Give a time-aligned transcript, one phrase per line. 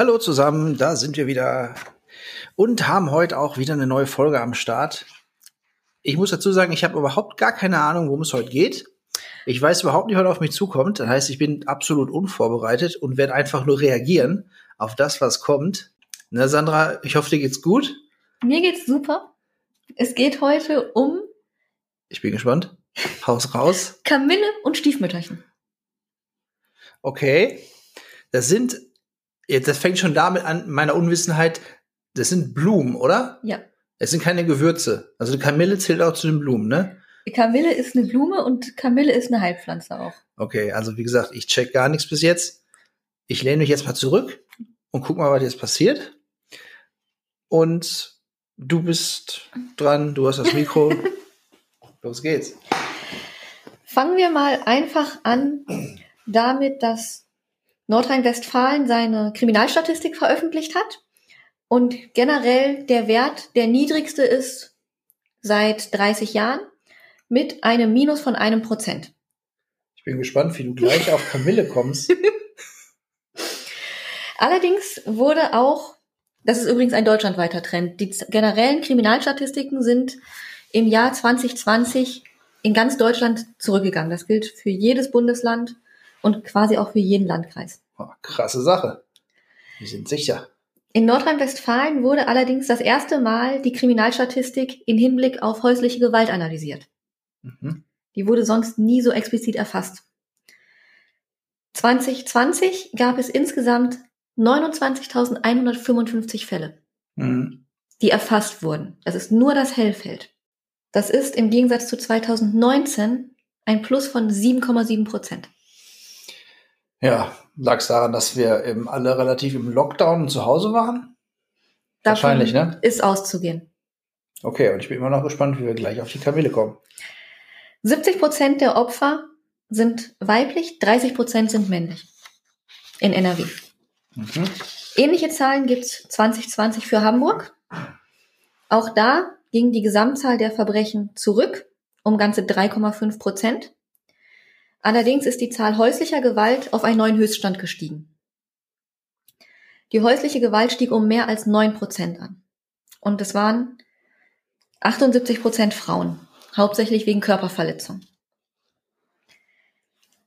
[0.00, 1.74] Hallo zusammen, da sind wir wieder
[2.56, 5.04] und haben heute auch wieder eine neue Folge am Start.
[6.00, 8.86] Ich muss dazu sagen, ich habe überhaupt gar keine Ahnung, worum es heute geht.
[9.44, 11.00] Ich weiß überhaupt nicht, was auf mich zukommt.
[11.00, 15.92] Das heißt, ich bin absolut unvorbereitet und werde einfach nur reagieren auf das, was kommt.
[16.30, 17.94] Na, Sandra, ich hoffe, dir geht's gut.
[18.42, 19.34] Mir geht's super.
[19.96, 21.20] Es geht heute um
[22.08, 22.74] Ich bin gespannt.
[23.26, 24.00] Haus raus.
[24.04, 25.44] Kamille und Stiefmütterchen.
[27.02, 27.60] Okay.
[28.32, 28.80] Das sind,
[29.50, 31.60] jetzt, das fängt schon damit an, meiner Unwissenheit.
[32.14, 33.38] Das sind Blumen, oder?
[33.42, 33.60] Ja.
[33.98, 35.14] Es sind keine Gewürze.
[35.18, 36.96] Also die Kamille zählt auch zu den Blumen, ne?
[37.34, 40.14] Kamille ist eine Blume und Kamille ist eine Heilpflanze auch.
[40.36, 42.64] Okay, also wie gesagt, ich check gar nichts bis jetzt.
[43.26, 44.42] Ich lehne mich jetzt mal zurück
[44.90, 46.16] und guck mal, was jetzt passiert.
[47.48, 48.18] Und
[48.56, 50.92] du bist dran, du hast das Mikro.
[52.02, 52.56] Los geht's.
[53.84, 55.64] Fangen wir mal einfach an
[56.26, 57.26] damit, dass
[57.90, 61.02] Nordrhein-Westfalen seine Kriminalstatistik veröffentlicht hat
[61.66, 64.76] und generell der Wert der niedrigste ist
[65.42, 66.60] seit 30 Jahren
[67.28, 69.12] mit einem Minus von einem Prozent.
[69.96, 72.10] Ich bin gespannt, wie du gleich auf Kamille kommst.
[74.38, 75.96] Allerdings wurde auch,
[76.44, 80.16] das ist übrigens ein deutschlandweiter Trend, die generellen Kriminalstatistiken sind
[80.70, 82.22] im Jahr 2020
[82.62, 84.10] in ganz Deutschland zurückgegangen.
[84.10, 85.74] Das gilt für jedes Bundesland
[86.22, 87.82] und quasi auch für jeden Landkreis.
[88.00, 89.04] Oh, krasse Sache.
[89.78, 90.48] Wir sind sicher.
[90.92, 96.88] In Nordrhein-Westfalen wurde allerdings das erste Mal die Kriminalstatistik in Hinblick auf häusliche Gewalt analysiert.
[97.42, 97.84] Mhm.
[98.16, 100.02] Die wurde sonst nie so explizit erfasst.
[101.74, 103.98] 2020 gab es insgesamt
[104.36, 106.78] 29.155 Fälle,
[107.16, 107.66] Mhm.
[108.02, 108.96] die erfasst wurden.
[109.04, 110.34] Das ist nur das Hellfeld.
[110.92, 115.48] Das ist im Gegensatz zu 2019 ein Plus von 7,7 Prozent.
[117.00, 121.16] Ja, lag es daran, dass wir eben alle relativ im Lockdown zu Hause waren?
[122.04, 122.78] Wahrscheinlich, ne?
[122.82, 123.72] Ist auszugehen.
[124.42, 126.78] Okay, und ich bin immer noch gespannt, wie wir gleich auf die Kamille kommen.
[127.82, 129.24] 70 Prozent der Opfer
[129.68, 132.06] sind weiblich, 30 Prozent sind männlich.
[133.00, 133.44] In NRW.
[134.14, 134.44] Mhm.
[134.96, 137.54] Ähnliche Zahlen gibt's 2020 für Hamburg.
[138.68, 141.66] Auch da ging die Gesamtzahl der Verbrechen zurück
[142.02, 143.74] um ganze 3,5 Prozent.
[144.82, 148.16] Allerdings ist die Zahl häuslicher Gewalt auf einen neuen Höchststand gestiegen.
[149.92, 152.42] Die häusliche Gewalt stieg um mehr als 9 Prozent an.
[153.00, 153.78] Und es waren
[154.80, 156.20] 78 Prozent Frauen,
[156.56, 158.00] hauptsächlich wegen Körperverletzung.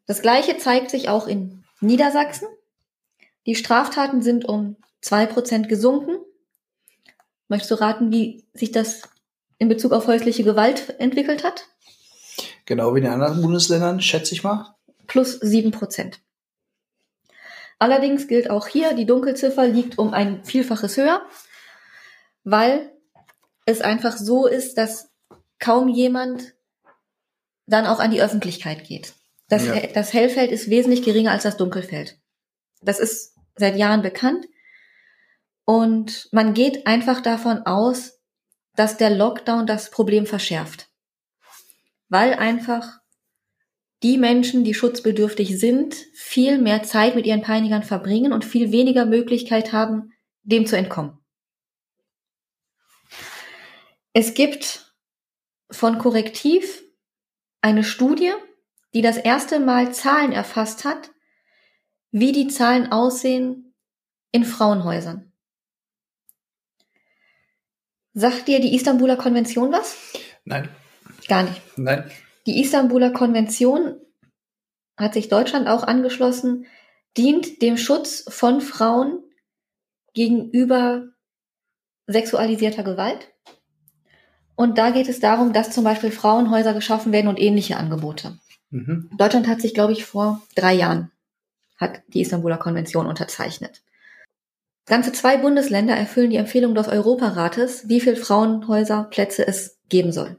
[0.06, 2.47] Das Gleiche zeigt sich auch in Niedersachsen.
[3.46, 6.18] Die Straftaten sind um 2% gesunken.
[7.47, 9.03] Möchtest du raten, wie sich das
[9.58, 11.68] in Bezug auf häusliche Gewalt entwickelt hat?
[12.66, 14.75] Genau wie in den anderen Bundesländern, schätze ich mal.
[15.07, 16.19] Plus 7%.
[17.79, 21.25] Allerdings gilt auch hier, die Dunkelziffer liegt um ein Vielfaches höher,
[22.44, 22.91] weil
[23.66, 25.09] es einfach so ist, dass
[25.59, 26.53] kaum jemand
[27.66, 29.13] dann auch an die Öffentlichkeit geht.
[29.50, 29.75] Das, Ja.
[29.88, 32.18] das Hellfeld ist wesentlich geringer als das Dunkelfeld.
[32.81, 34.47] Das ist seit Jahren bekannt.
[35.66, 38.19] Und man geht einfach davon aus,
[38.75, 40.90] dass der Lockdown das Problem verschärft.
[42.13, 43.00] Weil einfach
[44.03, 49.07] die Menschen, die schutzbedürftig sind, viel mehr Zeit mit ihren Peinigern verbringen und viel weniger
[49.07, 50.13] Möglichkeit haben,
[50.44, 51.18] dem zu entkommen.
[54.13, 54.94] Es gibt
[55.71, 56.83] von Korrektiv
[57.62, 58.33] eine Studie,
[58.94, 61.09] die das erste Mal Zahlen erfasst hat,
[62.12, 63.74] wie die Zahlen aussehen
[64.31, 65.33] in Frauenhäusern.
[68.13, 69.98] Sagt dir die Istanbuler Konvention was?
[70.45, 70.69] Nein,
[71.28, 71.62] Gar nicht.
[71.78, 72.10] nein.
[72.46, 73.96] Die Istanbuler Konvention
[74.98, 76.66] hat sich Deutschland auch angeschlossen,
[77.18, 79.24] dient dem Schutz von Frauen
[80.14, 81.08] gegenüber
[82.08, 83.31] sexualisierter Gewalt.
[84.56, 88.38] Und da geht es darum, dass zum Beispiel Frauenhäuser geschaffen werden und ähnliche Angebote.
[88.69, 89.10] Mhm.
[89.18, 91.12] Deutschland hat sich, glaube ich, vor drei Jahren
[91.78, 93.81] hat die Istanbuler Konvention unterzeichnet.
[94.86, 100.38] Ganze zwei Bundesländer erfüllen die Empfehlung des Europarates, wie viel Frauenhäuserplätze es geben soll.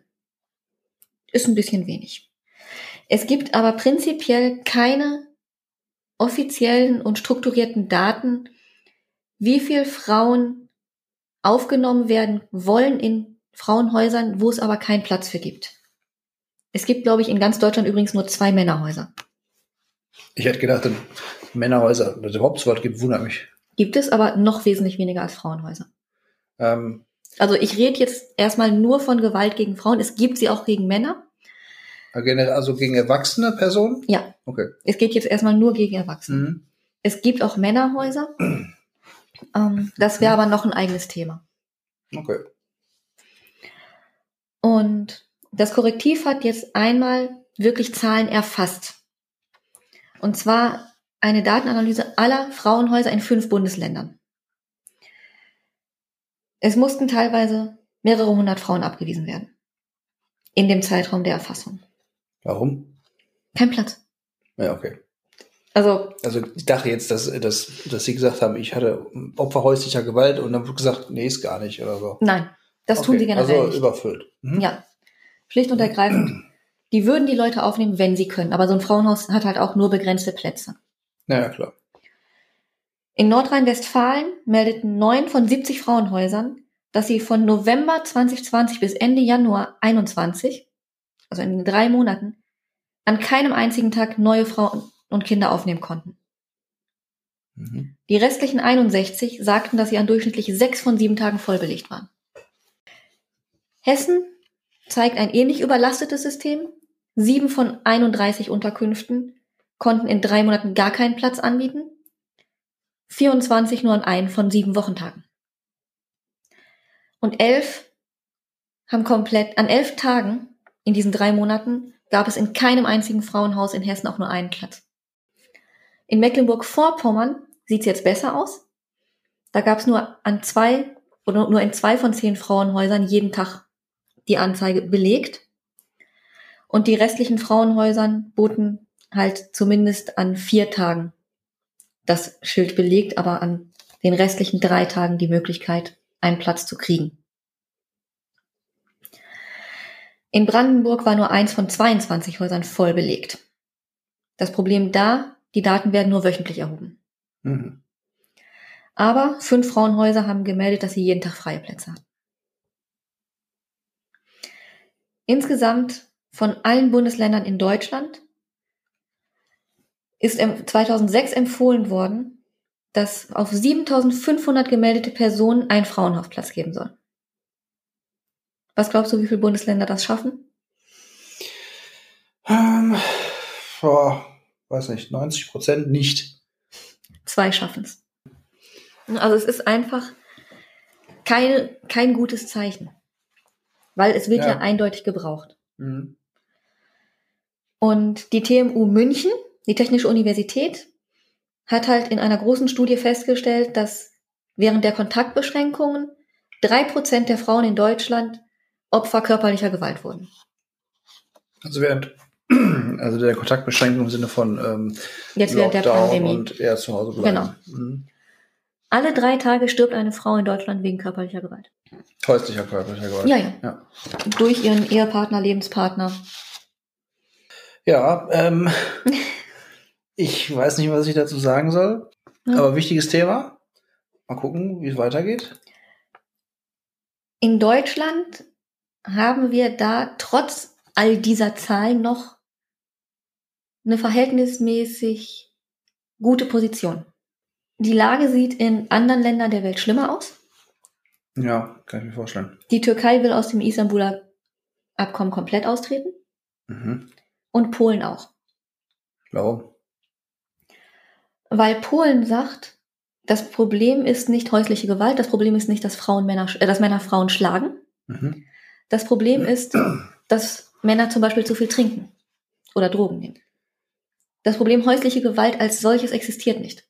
[1.34, 2.30] Ist ein bisschen wenig.
[3.08, 5.26] Es gibt aber prinzipiell keine
[6.16, 8.48] offiziellen und strukturierten Daten,
[9.40, 10.68] wie viel Frauen
[11.42, 15.74] aufgenommen werden wollen in Frauenhäusern, wo es aber keinen Platz für gibt.
[16.70, 19.12] Es gibt, glaube ich, in ganz Deutschland übrigens nur zwei Männerhäuser.
[20.36, 20.88] Ich hätte gedacht,
[21.52, 23.48] Männerhäuser, dass es überhaupt so was gibt, wundert mich.
[23.74, 25.86] Gibt es aber noch wesentlich weniger als Frauenhäuser.
[26.60, 27.04] Ähm,
[27.38, 30.00] Also ich rede jetzt erstmal nur von Gewalt gegen Frauen.
[30.00, 31.26] Es gibt sie auch gegen Männer.
[32.14, 34.04] generell also gegen erwachsene Personen?
[34.06, 34.68] Ja, Okay.
[34.84, 36.36] es geht jetzt erstmal nur gegen Erwachsene.
[36.38, 36.66] Mhm.
[37.02, 38.28] Es gibt auch Männerhäuser.
[39.54, 41.44] Ähm, das wäre aber noch ein eigenes Thema.
[42.16, 42.38] Okay.
[44.60, 48.94] Und das Korrektiv hat jetzt einmal wirklich Zahlen erfasst.
[50.20, 54.18] Und zwar eine Datenanalyse aller Frauenhäuser in fünf Bundesländern.
[56.66, 59.54] Es mussten teilweise mehrere hundert Frauen abgewiesen werden.
[60.54, 61.80] In dem Zeitraum der Erfassung.
[62.42, 63.02] Warum?
[63.54, 64.00] Kein Platz.
[64.56, 64.98] Ja, okay.
[65.74, 69.04] Also, Also ich dachte jetzt, dass, dass, dass Sie gesagt haben, ich hatte
[69.36, 72.16] Opfer häuslicher Gewalt und dann wird gesagt, nee, ist gar nicht oder so.
[72.22, 72.48] nein,
[72.86, 73.76] das tun Okay, sie generell Also nicht.
[73.76, 74.24] überfüllt.
[74.40, 74.60] Mhm.
[74.62, 74.84] Ja,
[75.48, 76.44] schlicht und ergreifend.
[76.92, 78.54] Die würden die Leute aufnehmen, wenn sie können.
[78.54, 80.76] Aber so ein Frauenhaus hat halt auch nur begrenzte Plätze.
[81.26, 81.74] Naja, klar.
[83.14, 89.78] In Nordrhein-Westfalen meldeten neun von 70 Frauenhäusern, dass sie von November 2020 bis Ende Januar
[89.80, 90.68] 21,
[91.30, 92.42] also in den drei Monaten,
[93.04, 96.16] an keinem einzigen Tag neue Frauen und Kinder aufnehmen konnten.
[97.54, 97.96] Mhm.
[98.08, 102.08] Die restlichen 61 sagten, dass sie an durchschnittlich sechs von sieben Tagen vollbelegt waren.
[103.80, 104.24] Hessen
[104.88, 106.68] zeigt ein ähnlich überlastetes System.
[107.16, 109.40] Sieben von 31 Unterkünften
[109.78, 111.90] konnten in drei Monaten gar keinen Platz anbieten.
[113.14, 115.24] 24 nur an einen von sieben Wochentagen.
[117.20, 117.88] Und elf
[118.88, 120.48] haben komplett, an elf Tagen
[120.82, 124.50] in diesen drei Monaten gab es in keinem einzigen Frauenhaus in Hessen auch nur einen
[124.50, 124.82] Platz.
[126.06, 128.68] In Mecklenburg-Vorpommern sieht es jetzt besser aus.
[129.52, 133.64] Da gab es nur an zwei oder nur in zwei von zehn Frauenhäusern jeden Tag
[134.28, 135.40] die Anzeige belegt.
[136.66, 141.13] Und die restlichen Frauenhäusern boten halt zumindest an vier Tagen
[142.06, 143.72] das Schild belegt, aber an
[144.02, 147.18] den restlichen drei Tagen die Möglichkeit, einen Platz zu kriegen.
[150.30, 153.38] In Brandenburg war nur eins von 22 Häusern voll belegt.
[154.36, 156.98] Das Problem da, die Daten werden nur wöchentlich erhoben.
[157.42, 157.82] Mhm.
[158.96, 162.04] Aber fünf Frauenhäuser haben gemeldet, dass sie jeden Tag freie Plätze haben.
[165.26, 168.20] Insgesamt von allen Bundesländern in Deutschland
[170.18, 172.44] ist em- 2006 empfohlen worden,
[172.92, 176.96] dass auf 7500 gemeldete Personen ein Frauenhofplatz geben soll.
[178.76, 180.50] Was glaubst du, wie viele Bundesländer das schaffen?
[182.46, 182.96] Ähm,
[183.80, 184.24] boah,
[184.68, 186.40] weiß nicht, 90 Prozent nicht.
[187.24, 188.04] Zwei schaffen's.
[189.06, 190.12] Also es ist einfach
[191.24, 192.90] kein, kein gutes Zeichen.
[193.94, 194.58] Weil es wird ja, Ja.
[194.58, 195.56] eindeutig gebraucht.
[195.76, 196.16] Mhm.
[197.78, 199.30] Und die TMU München,
[199.66, 200.86] die Technische Universität,
[201.66, 204.12] hat halt in einer großen Studie festgestellt, dass
[204.56, 206.10] während der Kontaktbeschränkungen
[206.60, 208.40] drei Prozent der Frauen in Deutschland
[208.90, 210.28] Opfer körperlicher Gewalt wurden.
[211.62, 212.14] Also während
[213.00, 214.96] also der Kontaktbeschränkung im Sinne von ähm,
[215.34, 216.36] Jetzt während der Lockdown Pandemie.
[216.36, 217.56] und eher zu Hause bleiben.
[217.66, 218.06] Mhm.
[218.90, 221.70] Alle drei Tage stirbt eine Frau in Deutschland wegen körperlicher Gewalt.
[222.28, 223.26] Häuslicher körperlicher Gewalt.
[223.28, 223.52] Ja, ja.
[223.62, 223.82] Ja,
[224.38, 226.12] Durch ihren Ehepartner, Lebenspartner.
[227.84, 228.70] ja ähm,
[230.16, 232.10] ich weiß nicht, was ich dazu sagen soll,
[232.46, 232.58] Ja.
[232.58, 233.58] aber wichtiges Thema.
[234.28, 235.60] Mal gucken, wie es weitergeht.
[237.40, 238.44] In Deutschland
[239.06, 242.38] haben wir da trotz all dieser Zahlen noch
[243.84, 245.52] eine verhältnismäßig
[246.22, 247.04] gute Position.
[247.78, 250.40] Die Lage sieht in anderen Ländern der Welt schlimmer aus.
[251.36, 252.58] Ja, kann ich mir vorstellen.
[252.70, 254.22] Die Türkei will aus dem Istanbuler
[254.96, 256.12] Abkommen komplett austreten
[256.68, 257.10] Mhm.
[257.50, 258.30] und Polen auch.
[259.32, 259.73] Warum?
[261.58, 262.76] Weil Polen sagt,
[263.26, 266.80] das Problem ist nicht häusliche Gewalt, das Problem ist nicht, dass Frauen Männer, äh, dass
[266.80, 267.76] Männer Frauen schlagen.
[268.06, 268.44] Mhm.
[268.88, 269.76] Das Problem ist,
[270.28, 272.12] dass Männer zum Beispiel zu viel trinken
[272.74, 273.38] oder Drogen nehmen.
[274.42, 276.84] Das Problem häusliche Gewalt als solches existiert nicht.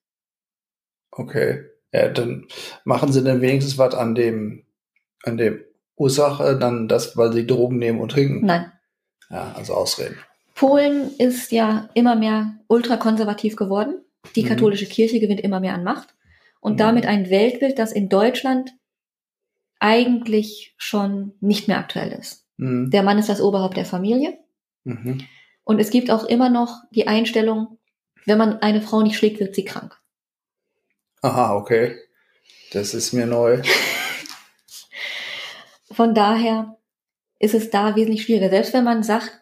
[1.11, 1.67] Okay.
[1.93, 2.49] Ja, dann
[2.85, 4.65] machen sie dann wenigstens was an dem,
[5.23, 5.63] an dem
[5.95, 8.45] Ursache, dann das, weil sie Drogen nehmen und trinken.
[8.45, 8.73] Nein.
[9.31, 10.19] Ja, also Ausreden.
[10.55, 14.04] Polen ist ja immer mehr ultrakonservativ geworden.
[14.37, 14.49] Die Mhm.
[14.49, 16.15] katholische Kirche gewinnt immer mehr an Macht.
[16.61, 16.79] Und Mhm.
[16.79, 18.73] damit ein Weltbild, das in Deutschland
[19.79, 22.47] eigentlich schon nicht mehr aktuell ist.
[22.57, 22.91] Mhm.
[22.91, 24.39] Der Mann ist das Oberhaupt der Familie.
[24.85, 25.27] Mhm.
[25.65, 27.79] Und es gibt auch immer noch die Einstellung,
[28.27, 29.99] wenn man eine Frau nicht schlägt, wird sie krank.
[31.23, 31.97] Aha, okay.
[32.73, 33.63] Das ist mir neu.
[35.91, 36.77] Von daher
[37.39, 38.51] ist es da wesentlich schwieriger.
[38.51, 39.41] Selbst wenn man sagt,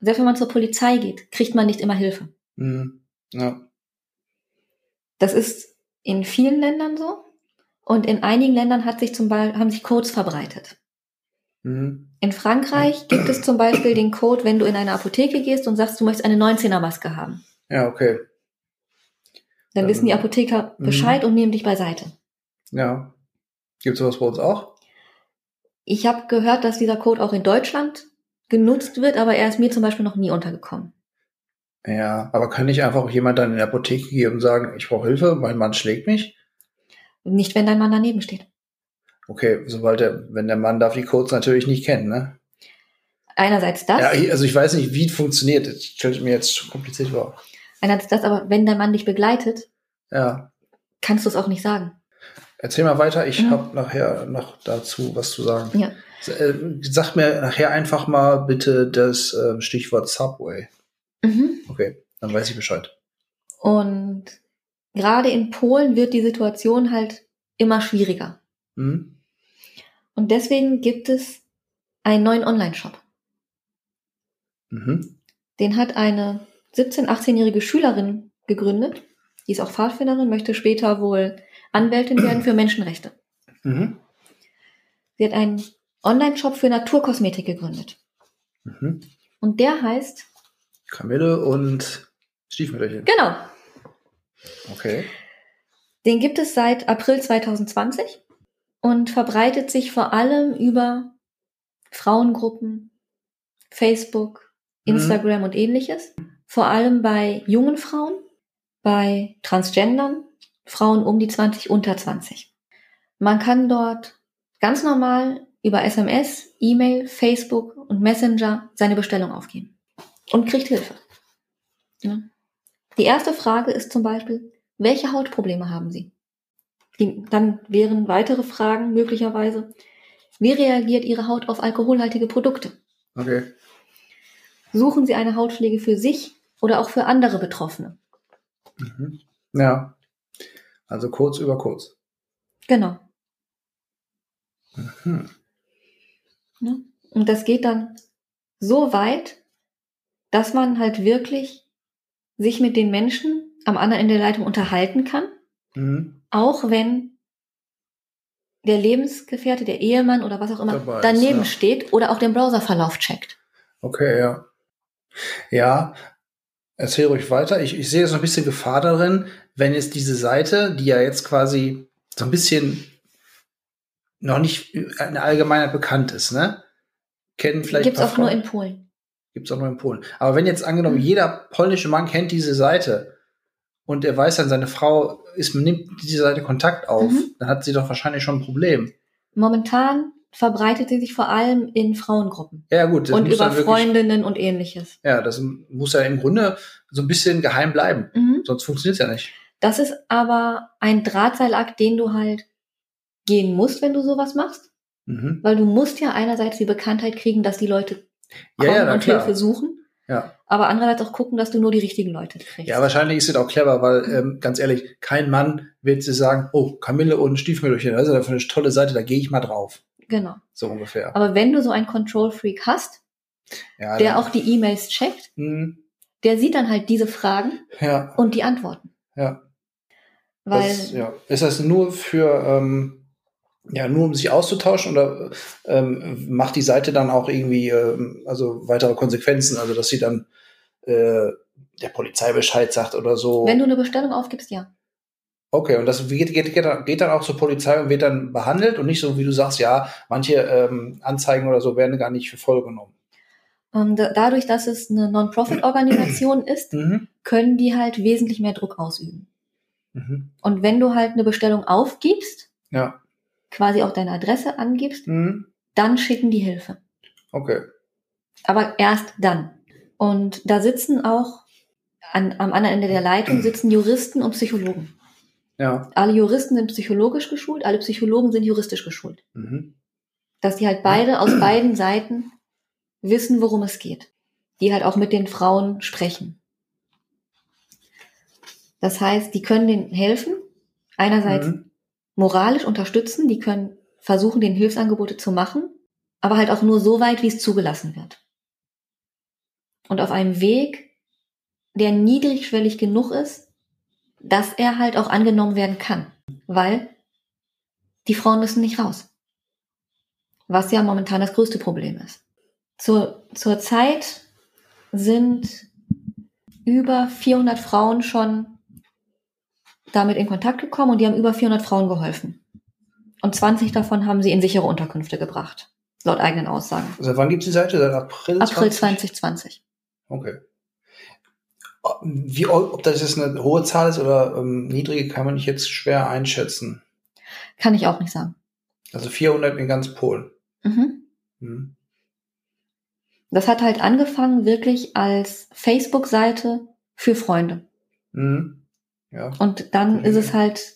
[0.00, 2.28] selbst wenn man zur Polizei geht, kriegt man nicht immer Hilfe.
[2.56, 3.02] Mhm.
[3.32, 3.60] Ja.
[5.22, 7.24] Das ist in vielen Ländern so.
[7.84, 10.78] Und in einigen Ländern hat sich zum Beispiel, haben sich Codes verbreitet.
[11.62, 12.10] Mhm.
[12.18, 15.76] In Frankreich gibt es zum Beispiel den Code, wenn du in eine Apotheke gehst und
[15.76, 17.44] sagst, du möchtest eine 19er Maske haben.
[17.70, 18.18] Ja, okay.
[19.74, 20.86] Dann Ähm, wissen die Apotheker mhm.
[20.86, 22.06] Bescheid und nehmen dich beiseite.
[22.72, 23.14] Ja.
[23.80, 24.74] Gibt es sowas bei uns auch?
[25.84, 28.06] Ich habe gehört, dass dieser Code auch in Deutschland
[28.48, 30.92] genutzt wird, aber er ist mir zum Beispiel noch nie untergekommen.
[31.86, 35.08] Ja, aber kann nicht einfach jemand dann in der Apotheke gehen und sagen, ich brauche
[35.08, 36.36] Hilfe, mein Mann schlägt mich?
[37.24, 38.46] Nicht, wenn dein Mann daneben steht.
[39.28, 42.36] Okay, sobald der, wenn der Mann darf die Codes natürlich nicht kennen, ne?
[43.34, 44.00] Einerseits das.
[44.00, 45.66] Ja, also ich weiß nicht, wie es funktioniert.
[45.66, 47.40] Das stellt mir jetzt zu kompliziert vor.
[47.80, 49.60] Einerseits das, aber wenn dein Mann dich begleitet,
[50.10, 50.52] Ja.
[51.00, 51.92] kannst du es auch nicht sagen.
[52.58, 53.50] Erzähl mal weiter, ich Mhm.
[53.50, 55.76] habe nachher noch dazu was zu sagen.
[55.78, 55.88] Ja.
[56.32, 60.68] Äh, Sag mir nachher einfach mal bitte das äh, Stichwort Subway.
[61.22, 61.60] Mhm.
[61.68, 62.96] Okay, dann weiß ich Bescheid.
[63.60, 64.24] Und
[64.94, 67.24] gerade in Polen wird die Situation halt
[67.56, 68.40] immer schwieriger.
[68.76, 69.18] Hm?
[70.14, 71.42] Und deswegen gibt es
[72.02, 73.00] einen neuen Online-Shop.
[74.70, 75.20] Mhm.
[75.60, 79.02] Den hat eine 17-, 18-jährige Schülerin gegründet.
[79.46, 81.36] Die ist auch Pfadfinderin, möchte später wohl
[81.72, 83.12] Anwältin werden für Menschenrechte.
[83.62, 83.98] Mhm.
[85.18, 85.62] Sie hat einen
[86.02, 87.98] Online-Shop für Naturkosmetik gegründet.
[88.64, 89.00] Mhm.
[89.40, 90.26] Und der heißt,
[90.92, 92.06] Kamille und
[92.48, 93.04] Stiefmütterchen.
[93.04, 93.34] genau,
[94.72, 95.04] Okay.
[96.06, 98.20] den gibt es seit April 2020
[98.80, 101.14] und verbreitet sich vor allem über
[101.90, 102.90] Frauengruppen,
[103.70, 104.52] Facebook,
[104.84, 104.96] Mhm.
[104.96, 106.14] Instagram und ähnliches.
[106.46, 108.14] Vor allem bei jungen Frauen,
[108.82, 110.24] bei Transgendern,
[110.66, 112.54] Frauen um die 20, unter 20.
[113.18, 114.20] Man kann dort
[114.60, 119.71] ganz normal über SMS, E-Mail, Facebook und Messenger seine Bestellung aufgeben
[120.32, 120.94] und kriegt Hilfe.
[122.00, 122.18] Ja.
[122.98, 126.10] Die erste Frage ist zum Beispiel, welche Hautprobleme haben Sie?
[126.98, 129.72] Die, dann wären weitere Fragen möglicherweise,
[130.38, 132.72] wie reagiert Ihre Haut auf alkoholhaltige Produkte?
[133.14, 133.44] Okay.
[134.72, 137.98] Suchen Sie eine Hautpflege für sich oder auch für andere Betroffene?
[138.78, 139.20] Mhm.
[139.52, 139.96] Ja.
[140.86, 141.96] Also kurz über kurz.
[142.68, 142.98] Genau.
[145.02, 145.30] Hm.
[146.60, 146.84] Ne?
[147.10, 147.96] Und das geht dann
[148.58, 149.41] so weit,
[150.32, 151.64] dass man halt wirklich
[152.38, 155.24] sich mit den Menschen am anderen Ende der Leitung unterhalten kann,
[155.74, 156.22] Mhm.
[156.30, 157.18] auch wenn
[158.66, 161.44] der Lebensgefährte, der Ehemann oder was auch immer Dabei ist, daneben ja.
[161.44, 163.38] steht oder auch den Browserverlauf checkt.
[163.80, 164.44] Okay, ja.
[165.50, 165.94] Ja,
[166.76, 167.60] erzähl ruhig weiter.
[167.62, 171.24] Ich, ich sehe so ein bisschen Gefahr darin, wenn jetzt diese Seite, die ja jetzt
[171.24, 172.84] quasi so ein bisschen
[174.20, 176.62] noch nicht in der Allgemeinheit bekannt ist, ne?
[177.38, 178.81] Kennen vielleicht Gibt's auch nur Frauen- in Polen.
[179.34, 180.02] Gibt's auch nur in Polen.
[180.18, 181.02] Aber wenn jetzt angenommen, Mhm.
[181.02, 183.16] jeder polnische Mann kennt diese Seite
[183.86, 187.34] und er weiß dann, seine Frau ist, nimmt diese Seite Kontakt auf, Mhm.
[187.38, 188.92] dann hat sie doch wahrscheinlich schon ein Problem.
[189.34, 194.38] Momentan verbreitet sie sich vor allem in Frauengruppen Ja, gut, und über wirklich, Freundinnen und
[194.38, 194.98] ähnliches.
[195.02, 196.56] ja, das muss ja im Grunde
[196.90, 198.10] so ein bisschen geheim bleiben.
[198.14, 198.42] Mhm.
[198.44, 199.30] Sonst funktioniert's ja nicht.
[199.60, 202.44] Das ist aber ein Drahtseilakt, den du halt
[203.26, 204.70] gehen musst, wenn du sowas machst.
[205.06, 205.40] Mhm.
[205.42, 208.06] Weil du musst ja einerseits die Bekanntheit kriegen, dass die Leute
[208.60, 209.18] Ja, ja, na und klar.
[209.24, 210.34] Hilfe suchen, Ja.
[210.46, 212.68] aber andererseits auch gucken, dass du nur die richtigen Leute kriegst.
[212.68, 216.48] ja, wahrscheinlich ist es auch clever, weil, ähm, ganz ehrlich, kein Mann wird sich sagen,
[216.52, 219.40] oh, Kamille und Stiefmütterchen, das ist ja für eine tolle Seite, da gehe ich mal
[219.40, 219.82] drauf.
[220.08, 220.34] genau.
[220.52, 221.16] So ungefähr.
[221.16, 223.00] Aber wenn du so einen Control-Freak hast,
[223.78, 225.78] Ja, der auch die E-Mails checkt, Mhm.
[226.24, 228.90] der sieht dann halt diese Fragen Ja, und die Antworten.
[229.16, 229.42] ja.
[230.44, 231.12] Weil Das, ja.
[231.28, 233.01] Ist das nur für, ähm,
[233.70, 235.30] ja, nur um sich auszutauschen oder
[235.66, 240.26] ähm, macht die Seite dann auch irgendwie, ähm, also weitere Konsequenzen, also dass sie dann
[240.82, 241.30] äh,
[241.80, 243.46] der Polizei Bescheid sagt oder so?
[243.46, 244.72] wenn du eine Bestellung aufgibst, ja.
[245.52, 248.86] okay, und das geht, geht, geht, dann- auch zur Polizei und wird dann behandelt und
[248.86, 252.36] nicht so, wie du sagst, ja, manche ähm, Anzeigen oder so werden gar nicht für
[252.38, 252.94] voll genommen.
[253.72, 257.08] Und da- dadurch, dass es eine Non-Profit-Organisation ist, Mhm.
[257.22, 259.28] können die halt wesentlich mehr Druck ausüben.
[259.92, 260.30] Mhm.
[260.42, 263.00] Und wenn du halt eine Bestellung aufgibst, Ja.
[263.52, 265.46] Quasi auch deine Adresse angibst, Mhm.
[265.76, 266.78] dann schicken die Hilfe.
[267.30, 267.60] Okay.
[268.44, 269.50] Aber erst dann.
[269.96, 271.44] Und da sitzen auch
[272.12, 274.92] an, am anderen Ende der Leitung sitzen Juristen und Psychologen.
[275.58, 275.90] Ja.
[275.94, 279.22] Alle Juristen sind psychologisch geschult, alle Psychologen sind juristisch geschult.
[279.34, 279.74] Mhm.
[280.40, 282.32] Dass die halt beide aus beiden Seiten
[283.00, 284.10] wissen, worum es geht.
[284.60, 286.40] Die halt auch mit den Frauen sprechen.
[288.80, 290.34] Das heißt, die können denen helfen.
[290.96, 291.70] Einerseits Mhm.
[292.14, 295.70] Moralisch unterstützen, die können versuchen, den Hilfsangebote zu machen,
[296.20, 298.22] aber halt auch nur so weit, wie es zugelassen wird.
[299.88, 300.90] Und auf einem Weg,
[301.74, 303.48] der niedrigschwellig genug ist,
[304.20, 306.12] dass er halt auch angenommen werden kann.
[306.46, 306.88] Weil
[308.08, 309.08] die Frauen müssen nicht raus.
[310.48, 312.24] Was ja momentan das größte Problem ist.
[312.78, 314.22] Zur, zur Zeit
[314.92, 315.66] sind
[316.64, 318.58] über 400 Frauen schon
[319.92, 322.44] damit in Kontakt gekommen und die haben über 400 Frauen geholfen.
[323.22, 325.70] und 20 davon haben sie in sichere Unterkünfte gebracht,
[326.04, 326.86] laut eigenen Aussagen.
[326.98, 327.78] Also wann gibt es die Seite?
[327.78, 328.42] Seit April?
[328.42, 329.62] April 2020.
[330.08, 330.38] Okay.
[332.02, 335.70] Wie, ob das jetzt eine hohe Zahl ist oder ähm, niedrige, kann man nicht jetzt
[335.70, 336.82] schwer einschätzen.
[337.58, 338.34] Kann ich auch nicht sagen.
[338.92, 340.30] Also 400 in ganz Polen.
[340.62, 341.02] Mhm.
[341.40, 341.76] Hm.
[343.30, 346.60] Das hat halt angefangen wirklich als Facebook-Seite
[346.94, 347.64] für Freunde.
[348.12, 348.61] Mhm.
[349.12, 349.30] Ja.
[349.38, 350.08] Und dann Okay.
[350.08, 350.74] ist es halt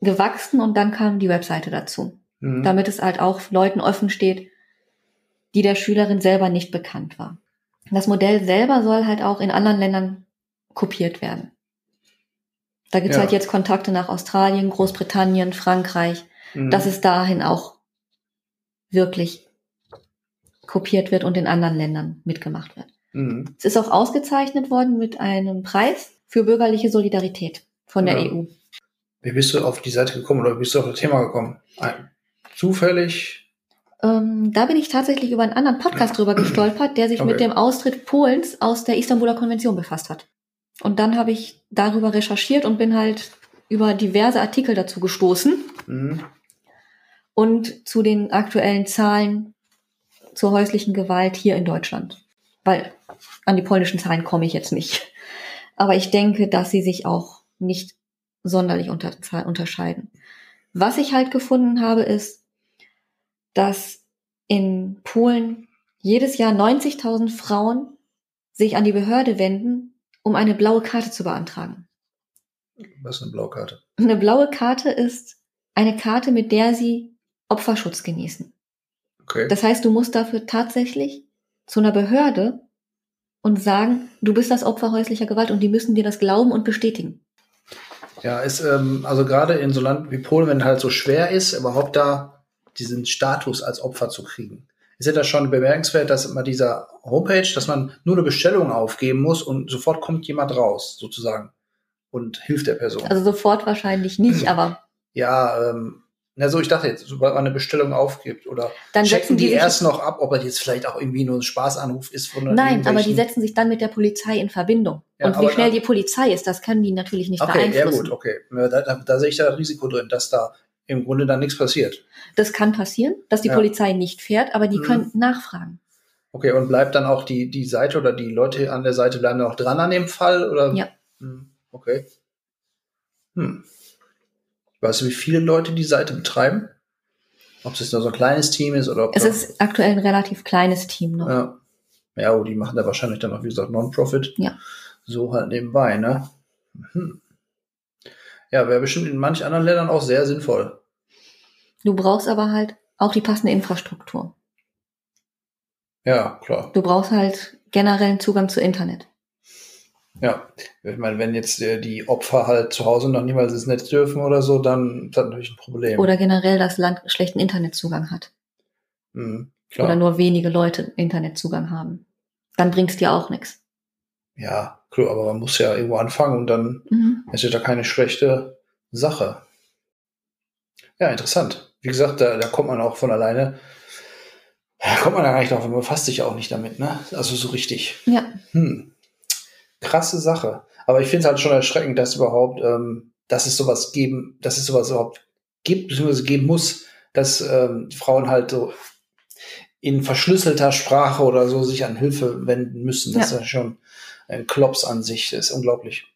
[0.00, 2.18] gewachsen und dann kam die Webseite dazu.
[2.40, 2.62] Mhm.
[2.62, 4.50] Damit es halt auch Leuten offen steht,
[5.54, 7.38] die der Schülerin selber nicht bekannt war.
[7.90, 10.26] Das Modell selber soll halt auch in anderen Ländern
[10.74, 11.50] kopiert werden.
[12.90, 13.22] Da gibt es Ja.
[13.22, 16.70] halt jetzt Kontakte nach Australien, Großbritannien, Frankreich, Mhm.
[16.70, 17.76] dass es dahin auch
[18.90, 19.46] wirklich
[20.66, 22.86] kopiert wird und in anderen Ländern mitgemacht wird.
[23.12, 23.54] Mhm.
[23.58, 28.30] Es ist auch ausgezeichnet worden mit einem Preis für bürgerliche Solidarität von der Ja.
[28.30, 28.44] EU.
[29.22, 31.58] Wie bist du auf die Seite gekommen oder wie bist du auf das Thema gekommen?
[32.54, 33.48] Zufällig?
[34.02, 37.30] Ähm, da bin ich tatsächlich über einen anderen Podcast drüber gestolpert, der sich Okay.
[37.30, 40.26] mit dem Austritt Polens aus der Istanbuler Konvention befasst hat.
[40.82, 43.30] Und dann habe ich darüber recherchiert und bin halt
[43.70, 46.20] über diverse Artikel dazu gestoßen Mhm.
[47.32, 49.54] und zu den aktuellen Zahlen
[50.34, 52.22] zur häuslichen Gewalt hier in Deutschland.
[52.62, 52.92] Weil
[53.46, 55.10] an die polnischen Zahlen komme ich jetzt nicht.
[55.76, 57.94] Aber ich denke, dass sie sich auch nicht
[58.42, 59.12] sonderlich unter,
[59.46, 60.10] unterscheiden.
[60.72, 62.44] Was ich halt gefunden habe, ist,
[63.54, 64.04] dass
[64.48, 65.68] in Polen
[66.00, 67.96] jedes Jahr 90.000 Frauen
[68.52, 71.88] sich an die Behörde wenden, um eine blaue Karte zu beantragen.
[73.02, 73.82] Was ist eine Blaukarte?
[73.96, 75.38] Eine blaue Karte ist
[75.74, 77.16] eine Karte, mit der sie
[77.48, 78.52] Opferschutz genießen.
[79.22, 79.48] Okay.
[79.48, 81.24] Das heißt, du musst dafür tatsächlich
[81.66, 82.65] zu einer Behörde
[83.46, 86.64] und sagen, du bist das Opfer häuslicher Gewalt und die müssen dir das glauben und
[86.64, 87.20] bestätigen.
[88.24, 91.52] Ja, ist ähm, also gerade in so Land wie Polen, wenn halt so schwer ist,
[91.52, 92.42] überhaupt da
[92.76, 94.66] diesen Status als Opfer zu kriegen.
[94.98, 99.20] Ist ja das schon bemerkenswert, dass immer dieser Homepage, dass man nur eine Bestellung aufgeben
[99.20, 101.52] muss und sofort kommt jemand raus, sozusagen,
[102.10, 103.04] und hilft der Person.
[103.08, 104.80] Also sofort wahrscheinlich nicht, aber
[105.12, 106.02] ja, ähm,
[106.38, 109.52] na so, ich dachte jetzt, sobald man eine Bestellung aufgibt oder dann checken die, die
[109.52, 112.86] erst noch ab, ob er jetzt vielleicht auch irgendwie nur ein Spaßanruf ist von Nein,
[112.86, 115.00] aber die setzen sich dann mit der Polizei in Verbindung.
[115.18, 118.02] Ja, und wie schnell die Polizei ist, das können die natürlich nicht Okay, ja beeinflussen.
[118.04, 118.34] gut, okay.
[118.54, 120.52] Ja, Da, da, da sehe ich da Risiko drin, dass da
[120.86, 122.04] im Grunde dann nichts passiert.
[122.36, 123.54] Das kann passieren, dass die Ja.
[123.54, 124.82] Polizei nicht fährt, aber die Mhm.
[124.82, 125.80] können nachfragen.
[126.32, 129.38] Okay, und bleibt dann auch die, die Seite oder die Leute an der Seite bleiben
[129.38, 130.50] dann auch dran an dem Fall?
[130.50, 130.74] Oder?
[130.74, 130.88] Ja.
[131.18, 132.06] Hm, Okay.
[133.36, 133.64] Hm.
[134.80, 136.68] Weißt du, wie viele Leute die Seite betreiben?
[137.64, 139.98] Ob es jetzt nur so ein kleines Team ist oder ob Es ist aktuell ein
[139.98, 141.28] relativ kleines Team noch.
[141.28, 141.58] Ja.
[142.14, 144.34] Ja, oh, die machen da wahrscheinlich dann auch, wie gesagt, Non-Profit.
[144.38, 144.58] Ja.
[145.04, 146.28] So halt nebenbei, ne?
[146.92, 147.20] Hm.
[148.50, 150.80] Ja, wäre bestimmt in manch anderen Ländern auch sehr sinnvoll.
[151.84, 154.34] Du brauchst aber halt auch die passende Infrastruktur.
[156.04, 156.70] Ja, klar.
[156.72, 159.08] Du brauchst halt generellen Zugang zu Internet.
[160.20, 160.46] Ja.
[160.82, 164.22] Ich meine, wenn jetzt äh, die Opfer halt zu Hause noch niemals ins Netz dürfen
[164.22, 166.00] oder so, dann ist das natürlich ein Problem.
[166.00, 168.30] Oder generell das Land schlechten Internetzugang hat.
[169.14, 169.86] Hm, klar.
[169.88, 172.06] Oder nur wenige Leute Internetzugang haben.
[172.56, 173.60] Dann bringt's dir auch nichts.
[174.36, 177.24] Ja, klar, aber man muss ja irgendwo anfangen und dann Mhm.
[177.32, 178.58] ist ja da keine schlechte
[178.92, 179.42] Sache.
[180.98, 181.74] Ja, interessant.
[181.82, 183.58] Wie gesagt, da, da kommt man auch von alleine.
[184.78, 186.98] Da kommt man ja gar nicht drauf, man befasst sich auch nicht damit, ne?
[187.12, 187.96] Also so richtig.
[188.06, 188.92] Ja, Hm.
[189.80, 190.62] Krasse Sache.
[190.86, 194.56] Aber ich finde es halt schon erschreckend, dass überhaupt, ähm, dass es sowas geben, dass
[194.56, 195.26] es sowas überhaupt
[195.64, 198.72] gibt, beziehungsweise geben muss, dass ähm, Frauen halt so
[199.80, 203.12] in verschlüsselter Sprache oder so sich an Hilfe wenden müssen.
[203.12, 203.36] Das Ja.
[203.36, 203.78] ist ja schon
[204.28, 205.30] ein Klops an sich.
[205.30, 206.06] Das ist unglaublich.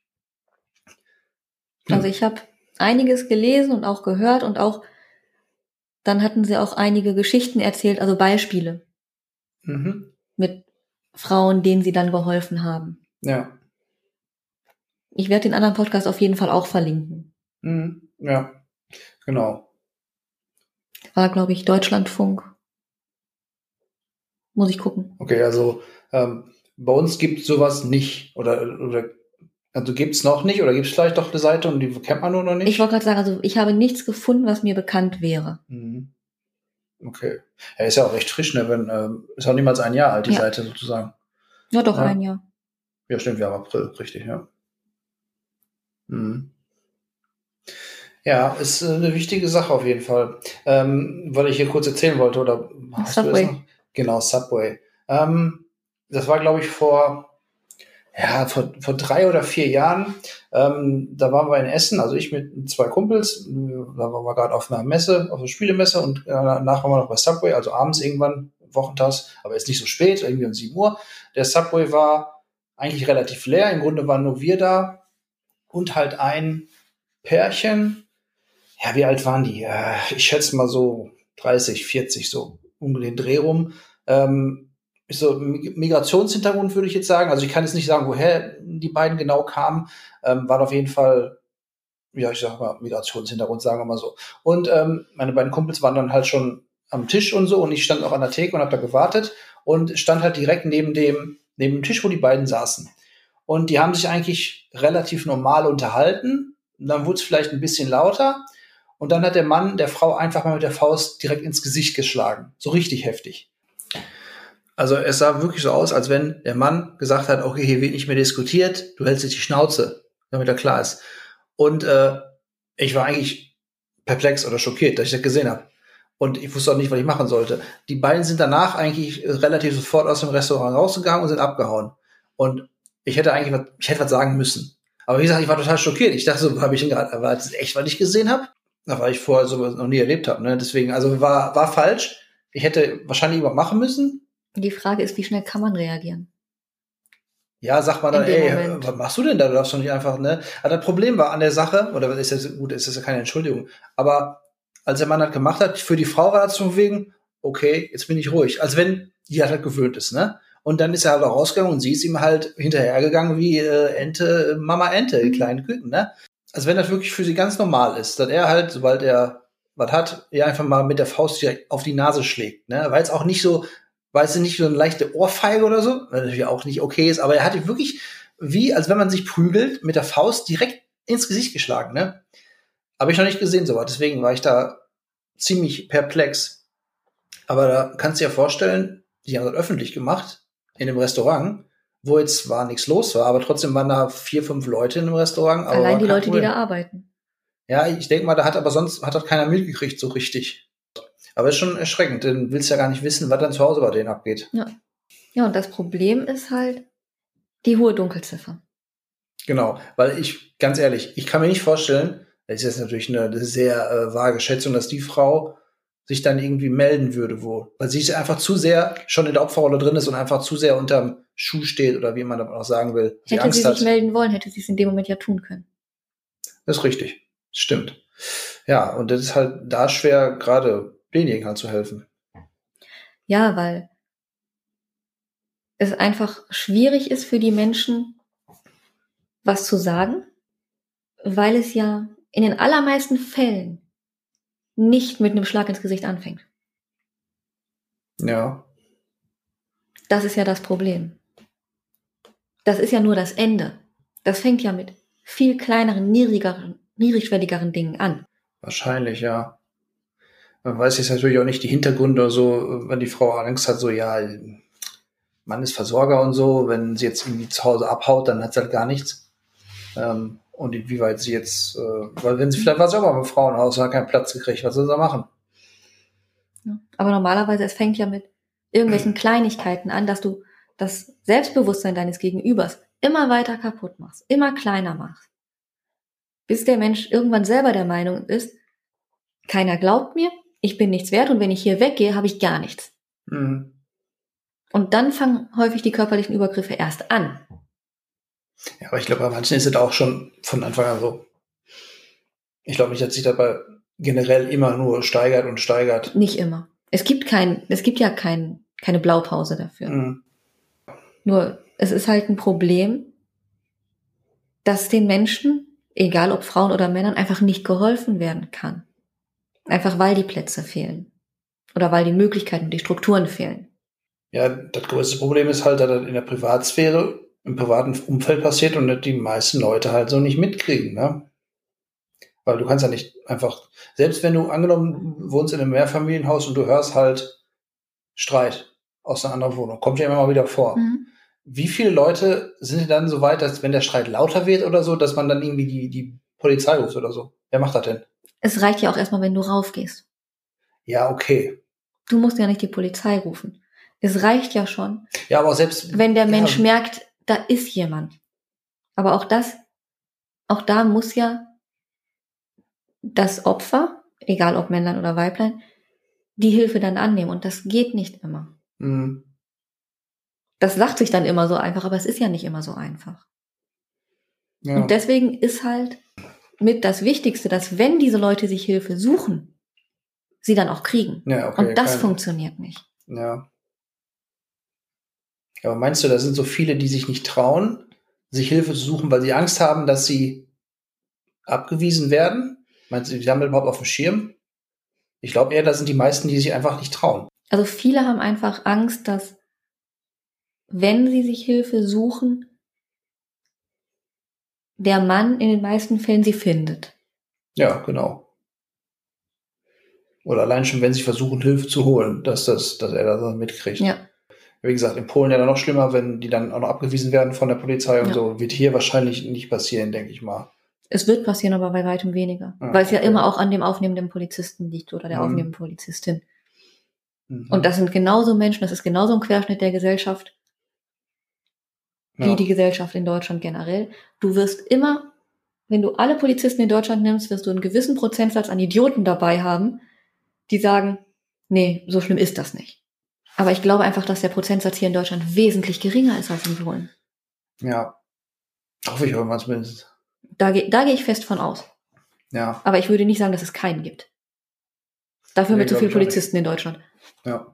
[1.86, 1.96] Hm.
[1.96, 2.36] also ich habe
[2.78, 4.82] einiges gelesen und auch gehört und auch
[6.04, 8.82] dann hatten sie auch einige Geschichten erzählt, also Beispiele
[9.62, 10.14] Mhm.
[10.36, 10.64] mit
[11.14, 12.99] Frauen, denen sie dann geholfen haben.
[13.22, 13.50] Ja.
[15.10, 17.34] Ich werde den anderen Podcast auf jeden Fall auch verlinken.
[17.62, 18.08] Mhm.
[18.18, 18.52] Ja.
[19.26, 19.68] Genau.
[21.14, 22.42] War, glaube ich, Deutschlandfunk.
[24.54, 25.14] Muss ich gucken.
[25.18, 28.36] Okay, also ähm, bei uns gibt sowas nicht.
[28.36, 29.08] Oder, oder
[29.72, 32.20] also gibt es noch nicht oder gibt es vielleicht doch eine Seite und die kennt
[32.20, 32.68] man nur noch nicht?
[32.68, 35.60] Ich wollte gerade sagen, also ich habe nichts gefunden, was mir bekannt wäre.
[35.68, 36.12] Mhm.
[37.04, 37.40] Okay.
[37.78, 38.68] Ja, ist ja auch recht frisch, ne?
[38.68, 40.40] Wenn, ähm, ist auch niemals ein Jahr alt, die Ja.
[40.40, 41.14] Seite sozusagen.
[41.70, 42.04] Ja, doch Ja.
[42.04, 42.42] ein Jahr.
[43.10, 44.46] Ja, stimmt, wir haben April, richtig, ja.
[46.06, 46.52] Mhm.
[48.24, 50.38] Ja, ist äh, eine wichtige Sache auf jeden Fall.
[50.64, 53.42] Ähm, weil ich hier kurz erzählen wollte, oder hast du Subway.
[53.42, 53.62] das noch?
[53.94, 54.78] Genau, Subway.
[55.08, 55.64] Ähm,
[56.08, 57.26] das war, glaube ich, vor
[58.16, 60.14] ja, vor, vor drei oder vier Jahren,
[60.52, 64.54] ähm, da waren wir in Essen, also ich mit zwei Kumpels, da waren wir gerade
[64.54, 67.72] auf einer Messe, auf einer Spielemesse und äh, danach waren wir noch bei Subway, also
[67.72, 70.98] abends irgendwann, wochentags, aber jetzt nicht so spät, irgendwie um 7 Uhr.
[71.34, 72.39] Der Subway war
[72.80, 75.02] eigentlich relativ leer, im Grunde waren nur wir da
[75.68, 76.68] und halt ein
[77.22, 78.08] Pärchen,
[78.82, 79.62] ja, wie alt waren die?
[79.62, 83.74] Äh, ich schätze mal so 30, 40, so um den Dreh rum.
[84.06, 84.70] Ähm,
[85.10, 87.30] so Migrationshintergrund, würde ich jetzt sagen.
[87.30, 89.88] Also ich kann jetzt nicht sagen, woher die beiden genau kamen.
[90.22, 91.38] Ähm, waren auf jeden Fall,
[92.14, 94.16] ja, ich sag mal, Migrationshintergrund, sagen wir mal so.
[94.42, 97.84] Und ähm, meine beiden Kumpels waren dann halt schon am Tisch und so und ich
[97.84, 101.39] stand auch an der Theke und habe da gewartet und stand halt direkt neben dem,
[101.60, 102.88] neben dem Tisch, wo die beiden saßen.
[103.46, 106.56] Und die haben sich eigentlich relativ normal unterhalten.
[106.78, 108.44] Und dann wurde es vielleicht ein bisschen lauter.
[108.98, 111.94] Und dann hat der Mann der Frau einfach mal mit der Faust direkt ins Gesicht
[111.94, 112.54] geschlagen.
[112.58, 113.50] So richtig heftig.
[114.74, 117.92] Also es sah wirklich so aus, als wenn der Mann gesagt hat, okay, hier wird
[117.92, 121.02] nicht mehr diskutiert, du hältst jetzt die Schnauze, damit er klar ist.
[121.56, 122.16] Und äh,
[122.76, 123.58] ich war eigentlich
[124.06, 125.64] perplex oder schockiert, dass ich das gesehen habe.
[126.22, 127.62] Und ich wusste auch nicht, was ich machen sollte.
[127.88, 131.92] Die beiden sind danach eigentlich relativ sofort aus dem Restaurant rausgegangen und sind abgehauen.
[132.36, 132.68] Und
[133.04, 134.76] ich hätte eigentlich was, ich hätte was sagen müssen.
[135.06, 136.14] Aber wie gesagt, ich war total schockiert.
[136.14, 138.48] Ich dachte so, habe ich ihn gerade, war das echt, was ich gesehen habe?
[138.84, 140.42] Da war ich vorher sowas noch nie erlebt habe.
[140.42, 140.58] Ne?
[140.58, 142.20] Deswegen, also war, war falsch.
[142.52, 144.28] Ich hätte wahrscheinlich was machen müssen.
[144.56, 146.30] Die Frage ist, wie schnell kann man reagieren?
[147.60, 148.86] Ja, sagt man dann, ey, Moment.
[148.86, 149.48] was machst du denn da?
[149.48, 150.42] Du darfst doch nicht einfach, ne?
[150.62, 153.20] Aber das Problem war an der Sache, oder ist das gut, ist das ja keine
[153.20, 154.42] Entschuldigung, aber
[154.84, 158.08] als der Mann das gemacht hat, für die Frau war das so wegen, okay, jetzt
[158.08, 158.62] bin ich ruhig.
[158.62, 160.38] Als wenn die halt gewöhnt ist, ne?
[160.62, 163.94] Und dann ist er halt auch rausgegangen und sie ist ihm halt hinterhergegangen wie äh,
[163.94, 165.32] Ente, Mama Ente, mhm.
[165.32, 166.12] kleinen Küken, ne?
[166.52, 169.44] Als wenn das wirklich für sie ganz normal ist, dass er halt, sobald er
[169.76, 172.86] was hat, ihr einfach mal mit der Faust direkt auf die Nase schlägt, ne?
[172.90, 173.64] Weil es auch nicht so,
[174.12, 177.20] weißt du, nicht so eine leichte Ohrfeige oder so, weil natürlich auch nicht okay ist,
[177.20, 178.00] aber er hat wirklich
[178.38, 182.22] wie, als wenn man sich prügelt, mit der Faust direkt ins Gesicht geschlagen, ne?
[183.00, 184.78] Habe ich noch nicht gesehen, so Deswegen war ich da
[185.38, 186.68] ziemlich perplex.
[187.46, 190.44] Aber da kannst du dir ja vorstellen, die haben das öffentlich gemacht,
[190.76, 191.64] in dem Restaurant,
[192.02, 195.14] wo jetzt zwar nichts los war, aber trotzdem waren da vier, fünf Leute in dem
[195.14, 195.66] Restaurant.
[195.66, 196.42] Allein die Leute, Problem.
[196.42, 197.12] die da arbeiten.
[197.68, 200.70] Ja, ich denke mal, da hat aber sonst hat das keiner mitgekriegt so richtig.
[201.34, 203.90] Aber ist schon erschreckend, denn willst ja gar nicht wissen, was dann zu Hause bei
[203.90, 204.48] denen abgeht.
[204.52, 204.66] Ja.
[205.32, 206.84] Ja, und das Problem ist halt
[207.64, 208.60] die hohe Dunkelziffer.
[209.46, 213.44] Genau, weil ich, ganz ehrlich, ich kann mir nicht vorstellen, das ist jetzt natürlich eine,
[213.44, 215.56] sehr äh, vage Schätzung, dass die Frau
[216.04, 219.78] sich dann irgendwie melden würde, wo, weil sie einfach zu sehr schon in der Opferrolle
[219.78, 222.96] drin ist und einfach zu sehr unterm Schuh steht oder wie man das auch sagen
[222.96, 223.20] will.
[223.28, 223.84] Hätte Angst sie sich hat.
[223.84, 225.64] melden wollen, hätte sie es in dem Moment ja tun können.
[226.66, 227.28] Das ist richtig.
[227.52, 228.04] Stimmt.
[228.66, 232.04] Ja, und das ist halt da schwer, gerade denjenigen halt zu helfen.
[233.26, 233.88] Ja, weil
[235.78, 238.20] es einfach schwierig ist für die Menschen,
[239.44, 240.26] was zu sagen,
[241.22, 243.80] weil es ja in den allermeisten Fällen
[244.76, 246.46] nicht mit einem Schlag ins Gesicht anfängt.
[248.20, 248.64] Ja.
[250.08, 251.18] Das ist ja das Problem.
[252.64, 253.78] Das ist ja nur das Ende.
[254.24, 258.26] Das fängt ja mit viel kleineren, niedrigeren, niedrigschwelligeren Dingen an.
[258.60, 259.58] Wahrscheinlich, ja.
[260.62, 263.80] Man weiß jetzt natürlich auch nicht die Hintergründe oder so, wenn die Frau Angst hat,
[263.80, 264.20] so, ja,
[265.46, 268.60] Mann ist Versorger und so, wenn sie jetzt irgendwie zu Hause abhaut, dann hat sie
[268.60, 269.30] halt gar nichts.
[269.96, 273.24] Ähm, und inwieweit sie jetzt, äh, weil wenn sie vielleicht war sie auch mal im
[273.24, 275.24] Frauenhaus und hat keinen Platz gekriegt, was soll sie da machen?
[276.64, 276.78] Ja.
[276.98, 278.24] Aber normalerweise, es fängt ja mit
[278.70, 280.42] irgendwelchen Kleinigkeiten an, dass du
[280.76, 285.30] das Selbstbewusstsein deines Gegenübers immer weiter kaputt machst, immer kleiner machst.
[286.46, 288.54] Bis der Mensch irgendwann selber der Meinung ist,
[289.48, 292.58] keiner glaubt mir, ich bin nichts wert und wenn ich hier weggehe, habe ich gar
[292.58, 292.92] nichts.
[293.24, 293.72] Mhm.
[294.72, 297.40] Und dann fangen häufig die körperlichen Übergriffe erst an.
[298.80, 301.26] Ja, aber ich glaube, bei manchen ist es auch schon von Anfang an so.
[302.62, 303.58] Ich glaube nicht, dass sich dabei
[303.98, 306.14] generell immer nur steigert und steigert.
[306.14, 306.68] Nicht immer.
[306.90, 309.90] Es gibt kein, es gibt ja kein, keine Blaupause dafür.
[309.90, 310.22] Mhm.
[311.24, 313.06] Nur, es ist halt ein Problem,
[314.64, 318.84] dass den Menschen, egal ob Frauen oder Männern, einfach nicht geholfen werden kann.
[319.66, 321.12] Einfach weil die Plätze fehlen.
[321.74, 323.68] Oder weil die Möglichkeiten und die Strukturen fehlen.
[324.32, 327.20] Ja, das größte Problem ist halt, dass das in der Privatsphäre
[327.50, 331.30] im privaten Umfeld passiert und die meisten Leute halt so nicht mitkriegen, ne?
[332.44, 336.54] Weil du kannst ja nicht einfach, selbst wenn du angenommen wohnst in einem Mehrfamilienhaus und
[336.54, 337.44] du hörst halt
[338.14, 340.76] Streit aus einer anderen Wohnung, kommt ja immer mal wieder vor.
[340.76, 341.06] Mhm.
[341.44, 344.96] Wie viele Leute sind dann so weit, dass wenn der Streit lauter wird oder so,
[344.96, 347.32] dass man dann irgendwie die, die Polizei ruft oder so?
[347.50, 348.02] Wer macht das denn?
[348.40, 350.06] Es reicht ja auch erstmal, wenn du raufgehst.
[350.84, 351.62] Ja, okay.
[352.08, 353.62] Du musst ja nicht die Polizei rufen.
[354.00, 355.06] Es reicht ja schon.
[355.28, 355.96] Ja, aber selbst.
[355.98, 358.20] Wenn der Mensch ja, merkt, da ist jemand.
[358.96, 359.56] Aber auch das,
[360.48, 361.46] auch da muss ja
[363.02, 365.62] das Opfer, egal ob Männlein oder Weiblein,
[366.36, 367.30] die Hilfe dann annehmen.
[367.30, 368.58] Und das geht nicht immer.
[368.78, 369.24] Mhm.
[370.58, 373.26] Das sagt sich dann immer so einfach, aber es ist ja nicht immer so einfach.
[374.62, 374.76] Ja.
[374.76, 375.98] Und deswegen ist halt
[376.58, 379.58] mit das Wichtigste, dass wenn diese Leute sich Hilfe suchen,
[380.42, 381.22] sie dann auch kriegen.
[381.26, 381.68] ja, okay.
[381.68, 382.84] Und das funktioniert nicht.
[383.06, 383.49] Ja.
[385.62, 387.84] Aber meinst du, da sind so viele, die sich nicht trauen,
[388.30, 390.48] sich Hilfe zu suchen, weil sie Angst haben, dass sie
[391.44, 392.64] abgewiesen werden?
[392.88, 394.34] Meinst du, die haben überhaupt auf dem Schirm?
[395.20, 397.28] Ich glaube eher, da sind die meisten, die sich einfach nicht trauen.
[397.50, 399.36] Also viele haben einfach Angst, dass
[400.68, 402.46] wenn sie sich Hilfe suchen,
[404.76, 406.96] der Mann in den meisten Fällen sie findet.
[407.54, 408.26] Ja, genau.
[410.24, 413.38] Oder allein schon, wenn sie versuchen, Hilfe zu holen, dass, das, dass er das dann
[413.38, 413.80] mitkriegt.
[413.80, 414.09] Ja.
[414.62, 417.32] Wie gesagt, in Polen ja dann noch schlimmer, wenn die dann auch noch abgewiesen werden
[417.32, 418.14] von der Polizei und Ja.
[418.14, 418.38] so.
[418.40, 420.50] Wird hier wahrscheinlich nicht passieren, denke ich mal.
[420.90, 422.54] Es wird passieren, aber bei weitem weniger.
[422.60, 423.06] Ah, weil es ja okay.
[423.06, 425.24] immer auch an dem aufnehmenden Polizisten liegt oder der Mhm.
[425.24, 426.22] aufnehmenden Polizistin.
[427.28, 427.46] Mhm.
[427.48, 430.34] Und das sind genauso Menschen, das ist genauso ein Querschnitt der Gesellschaft,
[432.16, 432.34] wie ja.
[432.36, 433.88] die Gesellschaft in Deutschland generell.
[434.18, 435.12] Du wirst immer,
[435.68, 439.42] wenn du alle Polizisten in Deutschland nimmst, wirst du einen gewissen Prozentsatz an Idioten dabei
[439.42, 439.80] haben,
[440.50, 440.98] die sagen,
[441.48, 442.79] nee, so schlimm ist das nicht.
[443.40, 446.56] Aber ich glaube einfach, dass der Prozentsatz hier in Deutschland wesentlich geringer ist als in
[446.56, 446.90] Polen.
[447.62, 447.94] ja.
[448.86, 449.90] Hoffe ich irgendwann zumindest.
[450.38, 451.64] Da, ge da gehe ich fest von aus.
[452.32, 454.10] Ja, Aber ich würde nicht sagen, dass es keinen gibt.
[455.34, 455.90] Dafür haben Nee, wir zu viele.
[455.90, 456.78] Polizisten in Deutschland.
[457.24, 457.46] ja.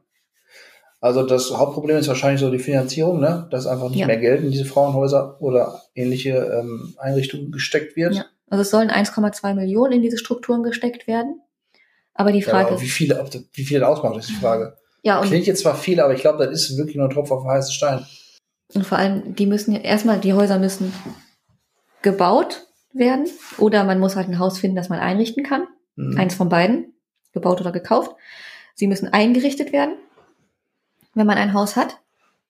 [1.01, 3.47] Also das Hauptproblem ist wahrscheinlich so die Finanzierung, ne?
[3.51, 4.07] dass einfach nicht Ja.
[4.07, 8.15] mehr Geld in diese Frauenhäuser oder ähnliche ähm, Einrichtungen gesteckt wird.
[8.15, 8.25] Ja.
[8.49, 11.41] Also es sollen 1,2 Millionen in diese Strukturen gesteckt werden.
[12.15, 14.31] Aber die Ja, Frage aber wie ist, viele, ob das, wie viel das ausmacht, ist
[14.31, 14.77] die Frage.
[15.07, 17.31] Ja, und, Klingt jetzt zwar viel, aber ich glaube, das ist wirklich nur ein Tropf
[17.31, 18.05] auf den heißen Stein.
[18.75, 20.93] und vor allem, die müssen ja, erstmal, die Häuser müssen
[22.03, 25.69] gebaut werden oder man muss halt ein Haus finden, das man einrichten kann.
[25.95, 26.19] Mhm.
[26.19, 26.93] Eins von beiden,
[27.33, 28.17] gebaut oder gekauft.
[28.75, 29.95] Sie müssen eingerichtet werden,
[31.15, 31.99] wenn man ein Haus hat,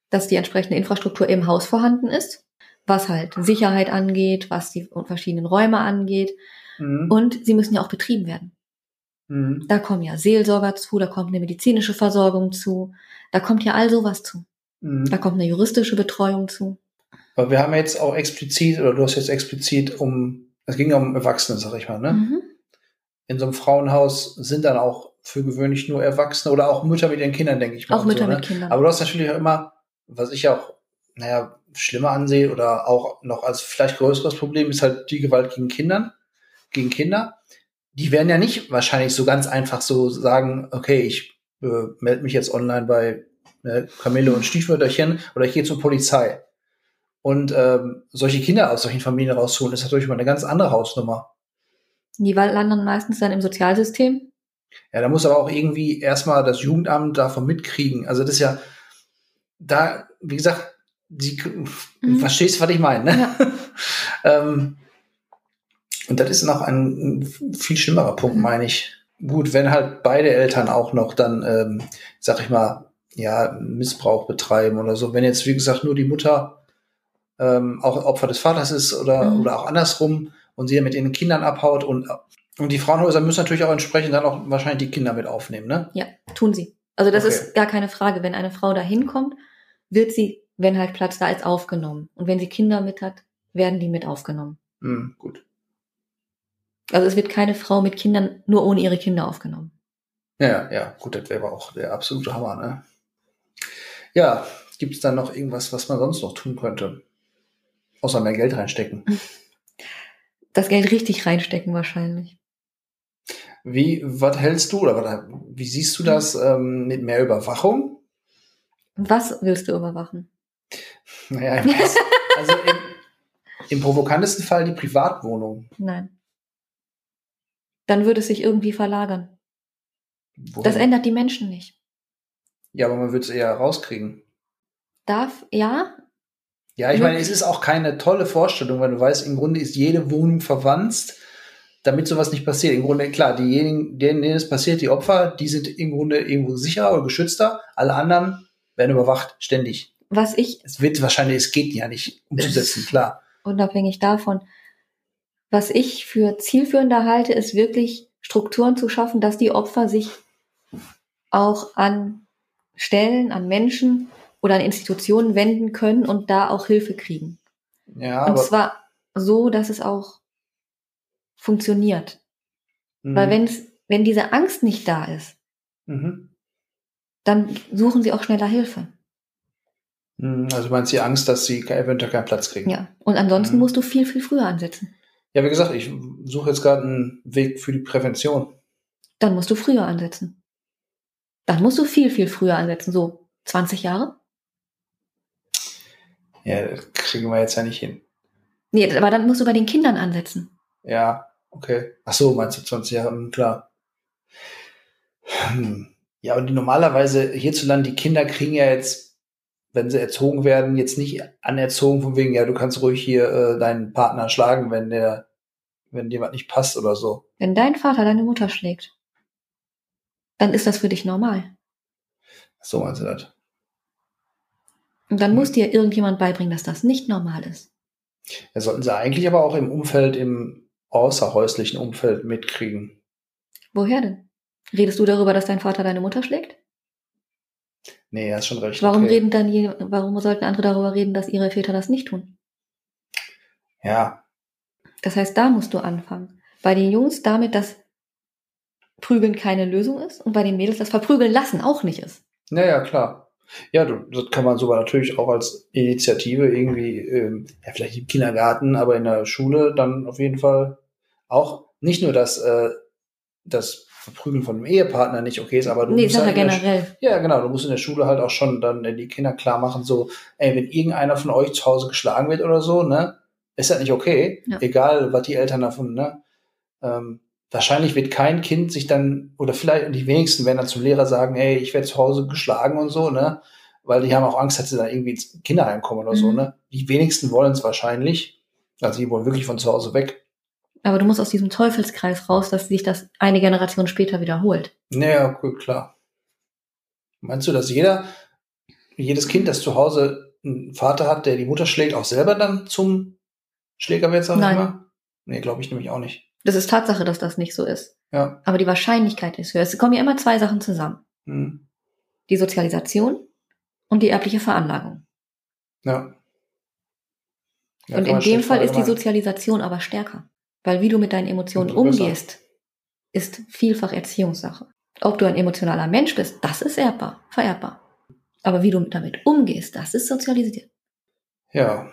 [0.08, 2.46] dass die entsprechende Infrastruktur im Haus vorhanden ist,
[2.86, 6.32] was halt Sicherheit angeht, was die verschiedenen Räume angeht.
[6.78, 7.10] Mhm.
[7.10, 8.55] Und sie müssen ja auch betrieben werden.
[9.28, 9.64] Mhm.
[9.68, 12.92] Da kommen ja Seelsorger zu, da kommt eine medizinische Versorgung zu,
[13.32, 14.44] da kommt ja all sowas zu.
[14.80, 15.10] Mhm.
[15.10, 16.78] Da kommt eine juristische Betreuung zu.
[17.34, 20.96] Aber wir haben jetzt auch explizit, oder du hast jetzt explizit um, es ging ja
[20.96, 22.12] um Erwachsene, sag ich mal, ne?
[22.12, 22.42] Mhm.
[23.28, 27.18] In so einem Frauenhaus sind dann auch für gewöhnlich nur Erwachsene oder auch Mütter mit
[27.18, 27.96] ihren Kindern, denke ich mal.
[27.96, 28.36] Auch Mütter so, ne?
[28.36, 28.70] mit Kindern.
[28.70, 29.72] Aber du hast natürlich auch immer,
[30.06, 30.74] was ich auch,
[31.16, 35.68] naja, schlimmer ansehe oder auch noch als vielleicht größeres Problem ist halt die Gewalt gegen
[35.68, 36.12] Kindern,
[36.70, 37.35] gegen Kinder.
[37.98, 41.66] Die werden ja nicht wahrscheinlich so ganz einfach so sagen, okay, ich äh,
[42.00, 43.24] melde mich jetzt online bei
[43.64, 46.42] äh, Kamille und Stiefmütterchen oder ich gehe zur Polizei.
[47.22, 51.32] Und ähm, solche Kinder aus solchen Familien rausholen, ist natürlich mal eine ganz andere Hausnummer.
[52.18, 54.30] Die landen meistens dann im Sozialsystem.
[54.92, 58.06] Ja, da muss aber auch irgendwie erstmal das Jugendamt davon mitkriegen.
[58.06, 58.58] Also das ist ja,
[59.58, 60.74] da, wie gesagt,
[61.08, 61.36] die,
[62.00, 62.18] Mhm.
[62.18, 63.18] verstehst, was ich meine, ne?
[63.18, 63.46] Ja.
[64.42, 64.76] ähm,
[66.08, 68.42] und das ist noch ein, ein viel schlimmerer Punkt, Mhm.
[68.42, 68.92] meine ich.
[69.26, 71.82] Gut, wenn halt beide Eltern auch noch dann, ähm,
[72.20, 75.14] sag ich mal, ja, Missbrauch betreiben oder so.
[75.14, 76.62] Wenn jetzt, wie gesagt, nur die Mutter
[77.38, 79.40] ähm, auch Opfer des Vaters ist oder, Mhm.
[79.40, 82.08] oder auch andersrum und sie dann mit ihren Kindern abhaut und,
[82.58, 85.90] und die Frauenhäuser müssen natürlich auch entsprechend dann auch wahrscheinlich die Kinder mit aufnehmen, ne?
[85.94, 86.74] Ja, tun sie.
[86.96, 87.34] Also das Okay.
[87.34, 88.22] ist gar keine Frage.
[88.22, 89.34] Wenn eine Frau da hinkommt,
[89.90, 92.08] wird sie, wenn halt Platz da ist, aufgenommen.
[92.14, 93.16] Und wenn sie Kinder mit hat,
[93.52, 94.56] werden die mit aufgenommen.
[94.80, 95.44] Hm, gut.
[96.92, 99.72] Also es wird keine Frau mit Kindern nur ohne ihre Kinder aufgenommen.
[100.38, 102.84] Ja, ja, gut, das wäre aber auch der absolute Hammer, ne?
[104.14, 104.46] Ja,
[104.78, 107.02] gibt es dann noch irgendwas, was man sonst noch tun könnte?
[108.02, 109.04] Außer mehr Geld reinstecken.
[110.52, 112.38] Das Geld richtig reinstecken wahrscheinlich.
[113.62, 118.00] Wie, was hältst du oder wie siehst du das ähm, mit mehr Überwachung?
[118.94, 120.30] Was willst du überwachen?
[121.28, 121.62] Naja,
[122.38, 122.76] also im,
[123.68, 125.68] im provokantesten Fall die Privatwohnung.
[125.76, 126.15] Nein.
[127.86, 129.38] Dann würde es sich irgendwie verlagern.
[130.36, 130.62] Wohin?
[130.62, 131.80] Das ändert die Menschen nicht.
[132.72, 134.22] ja, aber man würde es eher rauskriegen.
[135.06, 135.94] Darf, ja,
[136.74, 139.76] Ja, ich meine, es ist auch keine tolle Vorstellung, weil du weißt, im Grunde ist
[139.76, 141.14] jede Wohnung verwandt,
[141.84, 142.74] damit sowas nicht passiert.
[142.74, 146.56] Im Grunde, klar, diejenigen, denen, denen es passiert, die Opfer, die sind im Grunde irgendwo
[146.56, 147.62] sicherer oder geschützter.
[147.76, 149.94] Alle anderen werden überwacht, ständig.
[150.10, 153.22] was ich Es wird wahrscheinlich, es geht ja nicht umzusetzen, klar.
[153.44, 154.40] unabhängig davon,
[155.50, 160.10] was ich für zielführender halte, ist wirklich Strukturen zu schaffen, dass die Opfer sich
[161.30, 162.26] auch an
[162.74, 167.38] Stellen, an Menschen oder an Institutionen wenden können und da auch Hilfe kriegen.
[167.94, 168.76] Ja, Und zwar
[169.14, 170.20] so, dass es auch
[171.36, 172.20] funktioniert.
[173.02, 173.14] Mhm.
[173.14, 175.36] Weil wenn's, wenn diese Angst nicht da ist,
[175.86, 176.30] Mhm.
[177.24, 178.88] dann suchen sie auch schneller Hilfe.
[180.18, 182.70] Mhm, Also meinst du die Angst, dass sie eventuell keinen Platz kriegen?
[182.70, 182.88] Ja.
[182.98, 183.60] Und ansonsten Mhm.
[183.60, 184.94] musst du viel, viel früher ansetzen.
[185.36, 185.90] Ja, wie gesagt, ich
[186.24, 188.54] suche jetzt gerade einen Weg für die Prävention.
[189.18, 190.42] Dann musst du früher ansetzen.
[191.44, 192.90] Dann musst du viel, viel früher ansetzen.
[192.90, 194.16] So 20 Jahre?
[196.42, 198.00] Ja, das kriegen wir jetzt ja nicht hin.
[198.72, 200.58] Nee, aber dann musst du bei den Kindern ansetzen.
[200.82, 201.92] Ja, okay.
[202.06, 203.10] Ach so, meinst du 20 Jahre?
[203.10, 203.70] Hm, Klar.
[205.20, 205.94] Hm.
[206.22, 209.05] Ja, die, normalerweise hierzulande, die Kinder kriegen ja jetzt,
[209.76, 213.58] wenn sie erzogen werden, jetzt nicht anerzogen von wegen, ja, du kannst ruhig hier äh,
[213.58, 215.28] deinen Partner schlagen, wenn der,
[215.90, 217.26] wenn dir was nicht passt oder so.
[217.38, 218.96] Wenn dein Vater deine Mutter schlägt,
[220.38, 221.56] dann ist das für dich normal.
[222.60, 223.32] So meinst du das?
[225.10, 225.36] Und dann Mhm.
[225.36, 227.70] muss dir irgendjemand beibringen, dass das nicht normal ist.
[228.54, 233.02] Ja, sollten sie eigentlich aber auch im Umfeld, im außerhäuslichen Umfeld mitkriegen.
[233.72, 234.28] Woher denn?
[234.72, 236.56] Redest du darüber, dass dein Vater deine Mutter schlägt?
[238.16, 238.82] Nee, hast schon recht.
[238.82, 239.12] Warum okay.
[239.12, 242.38] reden dann je, warum sollten andere darüber reden, dass ihre Väter das nicht tun?
[243.82, 244.24] Ja,
[245.02, 246.40] Das heißt, da musst du anfangen.
[246.62, 247.76] Bei den Jungs damit, dass
[249.02, 252.24] Prügeln keine Lösung ist und bei den Mädels das Verprügeln lassen auch nicht ist.
[252.48, 253.30] Naja, klar.
[253.70, 258.76] Ja, das kann man sogar natürlich auch als Initiative irgendwie, ähm, ja, vielleicht im Kindergarten,
[258.76, 260.78] aber in der Schule dann auf jeden Fall
[261.28, 262.70] auch nicht nur das, äh,
[263.44, 266.96] das Verprügeln von einem Ehepartner nicht okay ist, aber du nee, musst halt generell.
[267.00, 269.58] ja, genau, du musst in der Schule halt auch schon dann äh, die Kinder klar
[269.58, 273.16] machen, so, ey, wenn irgendeiner von euch zu Hause geschlagen wird oder so, ne,
[273.56, 274.58] ist das nicht okay, Ja.
[274.60, 276.22] egal, was die Eltern davon, ne,
[276.82, 281.06] ähm, wahrscheinlich wird kein Kind sich dann, oder vielleicht die wenigsten werden dann zum Lehrer
[281.06, 283.40] sagen, ey, ich werde zu Hause geschlagen und so, ne,
[283.82, 286.36] weil die haben auch Angst, dass sie dann irgendwie ins Kinderheim kommen oder so, Mhm.
[286.36, 286.54] ne.
[286.72, 288.42] Die wenigsten wollen es wahrscheinlich,
[288.80, 290.25] also die wollen wirklich von zu Hause weg.
[290.86, 294.78] Aber du musst aus diesem Teufelskreis raus, dass sich das eine Generation später wiederholt.
[294.90, 295.98] Naja, cool, klar.
[297.20, 298.04] Meinst du, dass jeder,
[298.96, 302.68] jedes Kind, das zu Hause einen Vater hat, der die Mutter schlägt, auch selber dann
[302.68, 303.18] zum
[303.78, 304.56] Schläger wird, sag ich Nein.
[304.56, 304.84] mal?
[305.24, 306.30] Nee, glaube ich nämlich auch nicht.
[306.44, 307.98] Das ist Tatsache, dass das nicht so ist.
[308.12, 308.40] Ja.
[308.44, 309.62] Aber die Wahrscheinlichkeit ist höher.
[309.62, 311.04] Es kommen ja immer zwei Sachen zusammen.
[311.26, 311.66] Hm.
[312.30, 313.26] Die Sozialisation
[313.88, 315.04] und die erbliche Veranlagung.
[315.82, 316.14] Ja.
[317.88, 318.84] Ja, und in dem Fall ist die.
[318.84, 320.28] Sozialisation aber stärker.
[320.66, 322.40] Weil wie du mit deinen Emotionen umgehst,
[323.12, 324.66] ist vielfach Erziehungssache.
[325.00, 327.80] Ob du ein emotionaler Mensch bist, das ist erbbar, vererbbar.
[328.42, 330.68] Aber wie du damit umgehst, das ist sozialisiert.
[331.52, 331.92] Ja.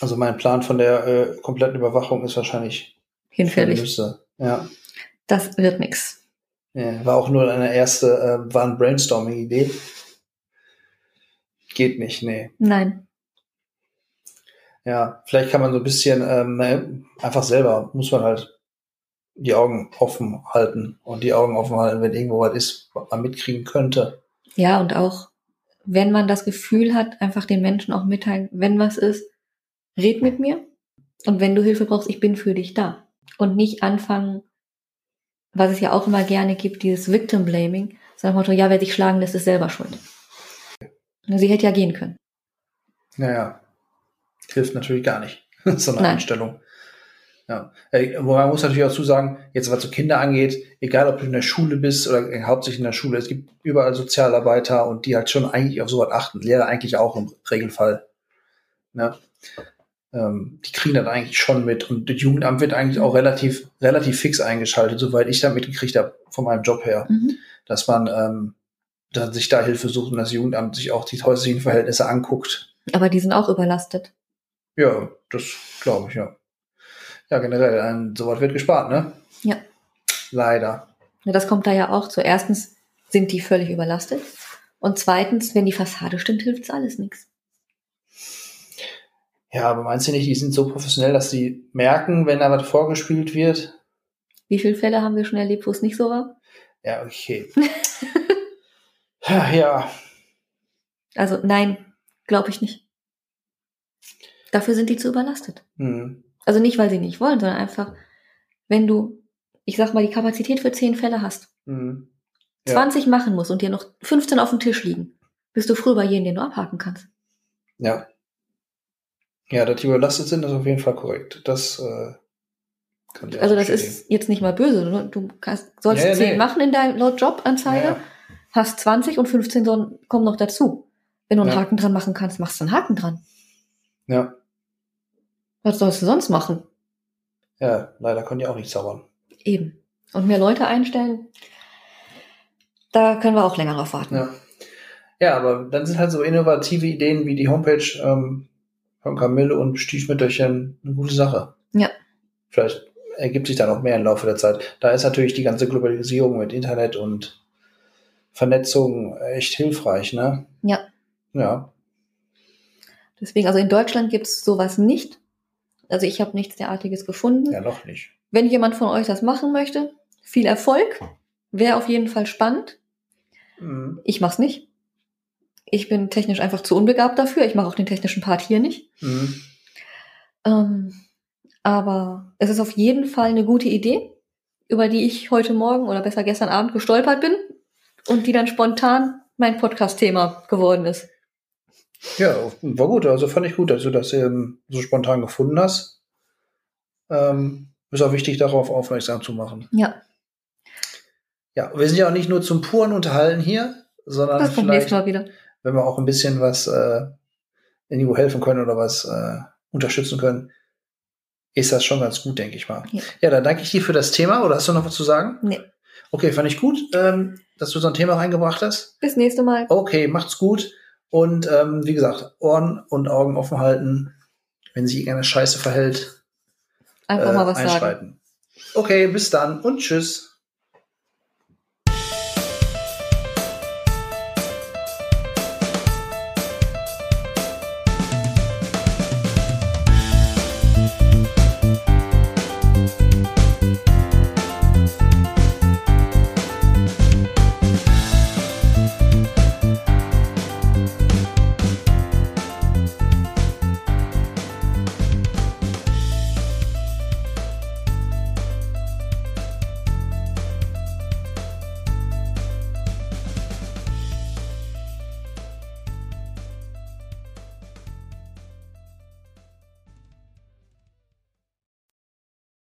[0.00, 3.98] Also mein Plan von der äh, kompletten Überwachung ist wahrscheinlich Hinfällig.
[4.38, 4.68] Ja.
[5.26, 6.26] Das wird nix.
[6.72, 7.04] ja.
[7.04, 9.70] War auch nur eine erste, äh, war ein Brainstorming-Idee.
[11.74, 12.52] Geht nicht, nee.
[12.58, 13.07] Nein.
[14.88, 18.58] Ja, vielleicht kann man so ein bisschen ähm, einfach selber, muss man halt
[19.34, 23.20] die Augen offen halten und die Augen offen halten, wenn irgendwo was ist, was man
[23.20, 24.22] mitkriegen könnte.
[24.54, 25.28] Ja, und auch,
[25.84, 29.30] wenn man das Gefühl hat, einfach den Menschen auch mitteilen, wenn was ist,
[29.98, 30.66] red mit mir.
[31.26, 33.06] Und wenn du Hilfe brauchst, ich bin für dich da.
[33.36, 34.42] Und nicht anfangen,
[35.52, 37.98] was es ja auch immer gerne gibt, dieses Victim Blaming.
[38.16, 39.98] So nach dem Motto, ja, wer sich schlagen lässt, ist selber schuld.
[41.26, 42.16] Sie hätte ja gehen können.
[43.18, 43.60] Naja,
[44.50, 45.46] hilft natürlich gar nicht.
[45.64, 46.12] so eine Nein.
[46.12, 46.60] Einstellung.
[47.48, 47.72] Ja.
[47.92, 51.18] Äh, wo man muss natürlich auch zu sagen, jetzt was so Kinder angeht, egal ob
[51.18, 54.86] du in der Schule bist oder äh, hauptsächlich in der Schule, es gibt überall Sozialarbeiter
[54.86, 56.40] und die halt schon eigentlich auf sowas achten.
[56.40, 58.06] Lehrer eigentlich auch im Regelfall.
[58.92, 59.14] Ne?
[60.12, 64.20] Ähm, die kriegen das eigentlich schon mit und das Jugendamt wird eigentlich auch relativ, relativ
[64.20, 67.36] fix eingeschaltet, soweit ich da mitgekriegt habe von meinem Job her, Mhm.
[67.66, 68.54] dass man ähm,
[69.12, 72.74] da sich da Hilfe sucht und das Jugendamt sich auch die häuslichen Verhältnisse anguckt.
[72.92, 74.12] Aber die sind auch überlastet.
[74.78, 76.36] Ja, das glaube ich, ja.
[77.30, 79.12] Ja, generell, ein, sowas wird gespart, ne?
[79.42, 79.56] Ja.
[80.30, 80.94] Leider.
[81.24, 82.20] Ja, Das kommt da ja auch zu.
[82.20, 82.76] Erstens
[83.08, 84.22] sind die völlig überlastet.
[84.78, 87.26] Und zweitens, wenn die Fassade stimmt, hilft's alles nichts.
[89.52, 92.68] Ja, aber meinst du nicht, die sind so professionell, dass sie merken, wenn da was
[92.68, 93.74] vorgespielt wird?
[94.46, 96.40] Wie viele Fälle haben wir schon erlebt, wo es nicht so war?
[96.84, 97.50] Ja, okay.
[99.26, 99.90] ja,
[101.16, 101.84] Also nein,
[102.28, 102.87] glaube ich nicht.
[104.52, 105.64] Dafür sind die zu überlastet.
[105.76, 106.24] hm.
[106.46, 107.92] Also nicht, weil sie nicht wollen, sondern einfach,
[108.68, 109.22] wenn du,
[109.66, 112.08] ich sag mal, die Kapazität für 10 Fälle hast, Hm.
[112.66, 112.74] Ja.
[112.74, 115.18] 20 machen musst und dir noch 15 auf dem Tisch liegen,
[115.52, 117.06] bist du früh bei jedem, den du abhaken kannst.
[117.78, 118.06] Ja.
[119.50, 121.42] Ja, dass die überlastet sind, ist auf jeden Fall korrekt.
[121.44, 122.12] Das äh,
[123.14, 124.84] kann ich Also das ist jetzt nicht mal böse.
[124.90, 125.08] ne?
[125.10, 126.36] Du kannst, sollst Ja, ja, 10 nee.
[126.36, 127.96] machen in deinem laut Jobanzeige, Ja,
[128.52, 130.90] hast 20 und 15 sollen, kommen noch dazu.
[131.28, 131.60] Wenn du einen Ja.
[131.60, 133.20] Haken dran machen kannst, machst du einen Haken dran.
[134.06, 134.34] Ja.
[135.68, 136.62] Was sollst du sonst machen?
[137.60, 139.02] Ja, leider können die auch nicht zaubern.
[139.44, 139.78] Eben.
[140.14, 141.26] Und mehr Leute einstellen,
[142.90, 144.14] da können wir auch länger drauf warten.
[144.14, 144.30] Ja.
[145.20, 148.48] Ja, aber dann sind halt so innovative Ideen wie die Homepage ähm,
[149.02, 151.54] von Camille und Stiefmütterchen eine gute Sache.
[151.74, 151.90] Ja.
[152.48, 152.86] Vielleicht
[153.18, 154.78] ergibt sich da noch mehr im Laufe der Zeit.
[154.80, 157.44] Da ist natürlich die ganze Globalisierung mit Internet und
[158.32, 160.46] Vernetzung echt hilfreich, ne?
[160.62, 160.86] Ja.
[161.34, 161.74] Ja.
[163.20, 165.20] Deswegen, also in Deutschland gibt's sowas nicht.
[165.88, 167.52] Also ich habe nichts derartiges gefunden.
[167.52, 168.10] Ja, noch nicht.
[168.30, 171.00] Wenn jemand von euch das machen möchte, viel Erfolg.
[171.50, 172.78] Wäre auf jeden Fall spannend.
[173.58, 174.00] Mhm.
[174.04, 174.68] Ich mach's nicht.
[175.64, 177.44] Ich bin technisch einfach zu unbegabt dafür.
[177.44, 178.90] Ich mache auch den technischen Part hier nicht.
[179.00, 179.34] Mhm.
[180.44, 180.94] Ähm,
[181.62, 184.12] aber es ist auf jeden Fall eine gute Idee,
[184.68, 187.34] über die ich heute Morgen oder besser gestern Abend gestolpert bin
[188.08, 191.08] und die dann spontan mein Podcast-Thema geworden ist.
[192.16, 193.06] Ja, war gut.
[193.06, 196.00] Also fand ich gut, dass du das ähm, so spontan gefunden hast.
[197.10, 199.68] Ähm, ist auch wichtig, darauf aufmerksam zu machen.
[199.72, 199.94] Ja,
[201.54, 203.74] Ja, wir sind ja auch nicht nur zum puren Unterhalten hier,
[204.04, 205.24] sondern das kommt vielleicht, Mal wieder.
[205.62, 207.06] wenn wir auch ein bisschen was äh,
[207.88, 209.38] irgendwo helfen können oder was äh,
[209.72, 210.52] unterstützen können,
[211.54, 212.84] ist das schon ganz gut, denke ich mal.
[212.92, 213.02] Ja.
[213.20, 214.44] Ja, dann danke ich dir für das Thema.
[214.44, 215.38] Oder hast du noch was zu sagen?
[215.42, 215.60] Nee.
[216.12, 219.00] Okay, fand ich gut, ähm, dass du so ein Thema reingebracht hast.
[219.00, 219.66] Bis nächste Mal.
[219.68, 220.70] Okay, macht's gut.
[221.10, 224.14] Und ähm, wie gesagt, Ohren und Augen offen halten,
[224.74, 226.22] wenn sich irgendeine Scheiße verhält,
[227.06, 227.70] Einfach äh, mal was sagen.
[227.70, 228.20] einschreiten.
[228.74, 230.27] Okay, bis dann und tschüss.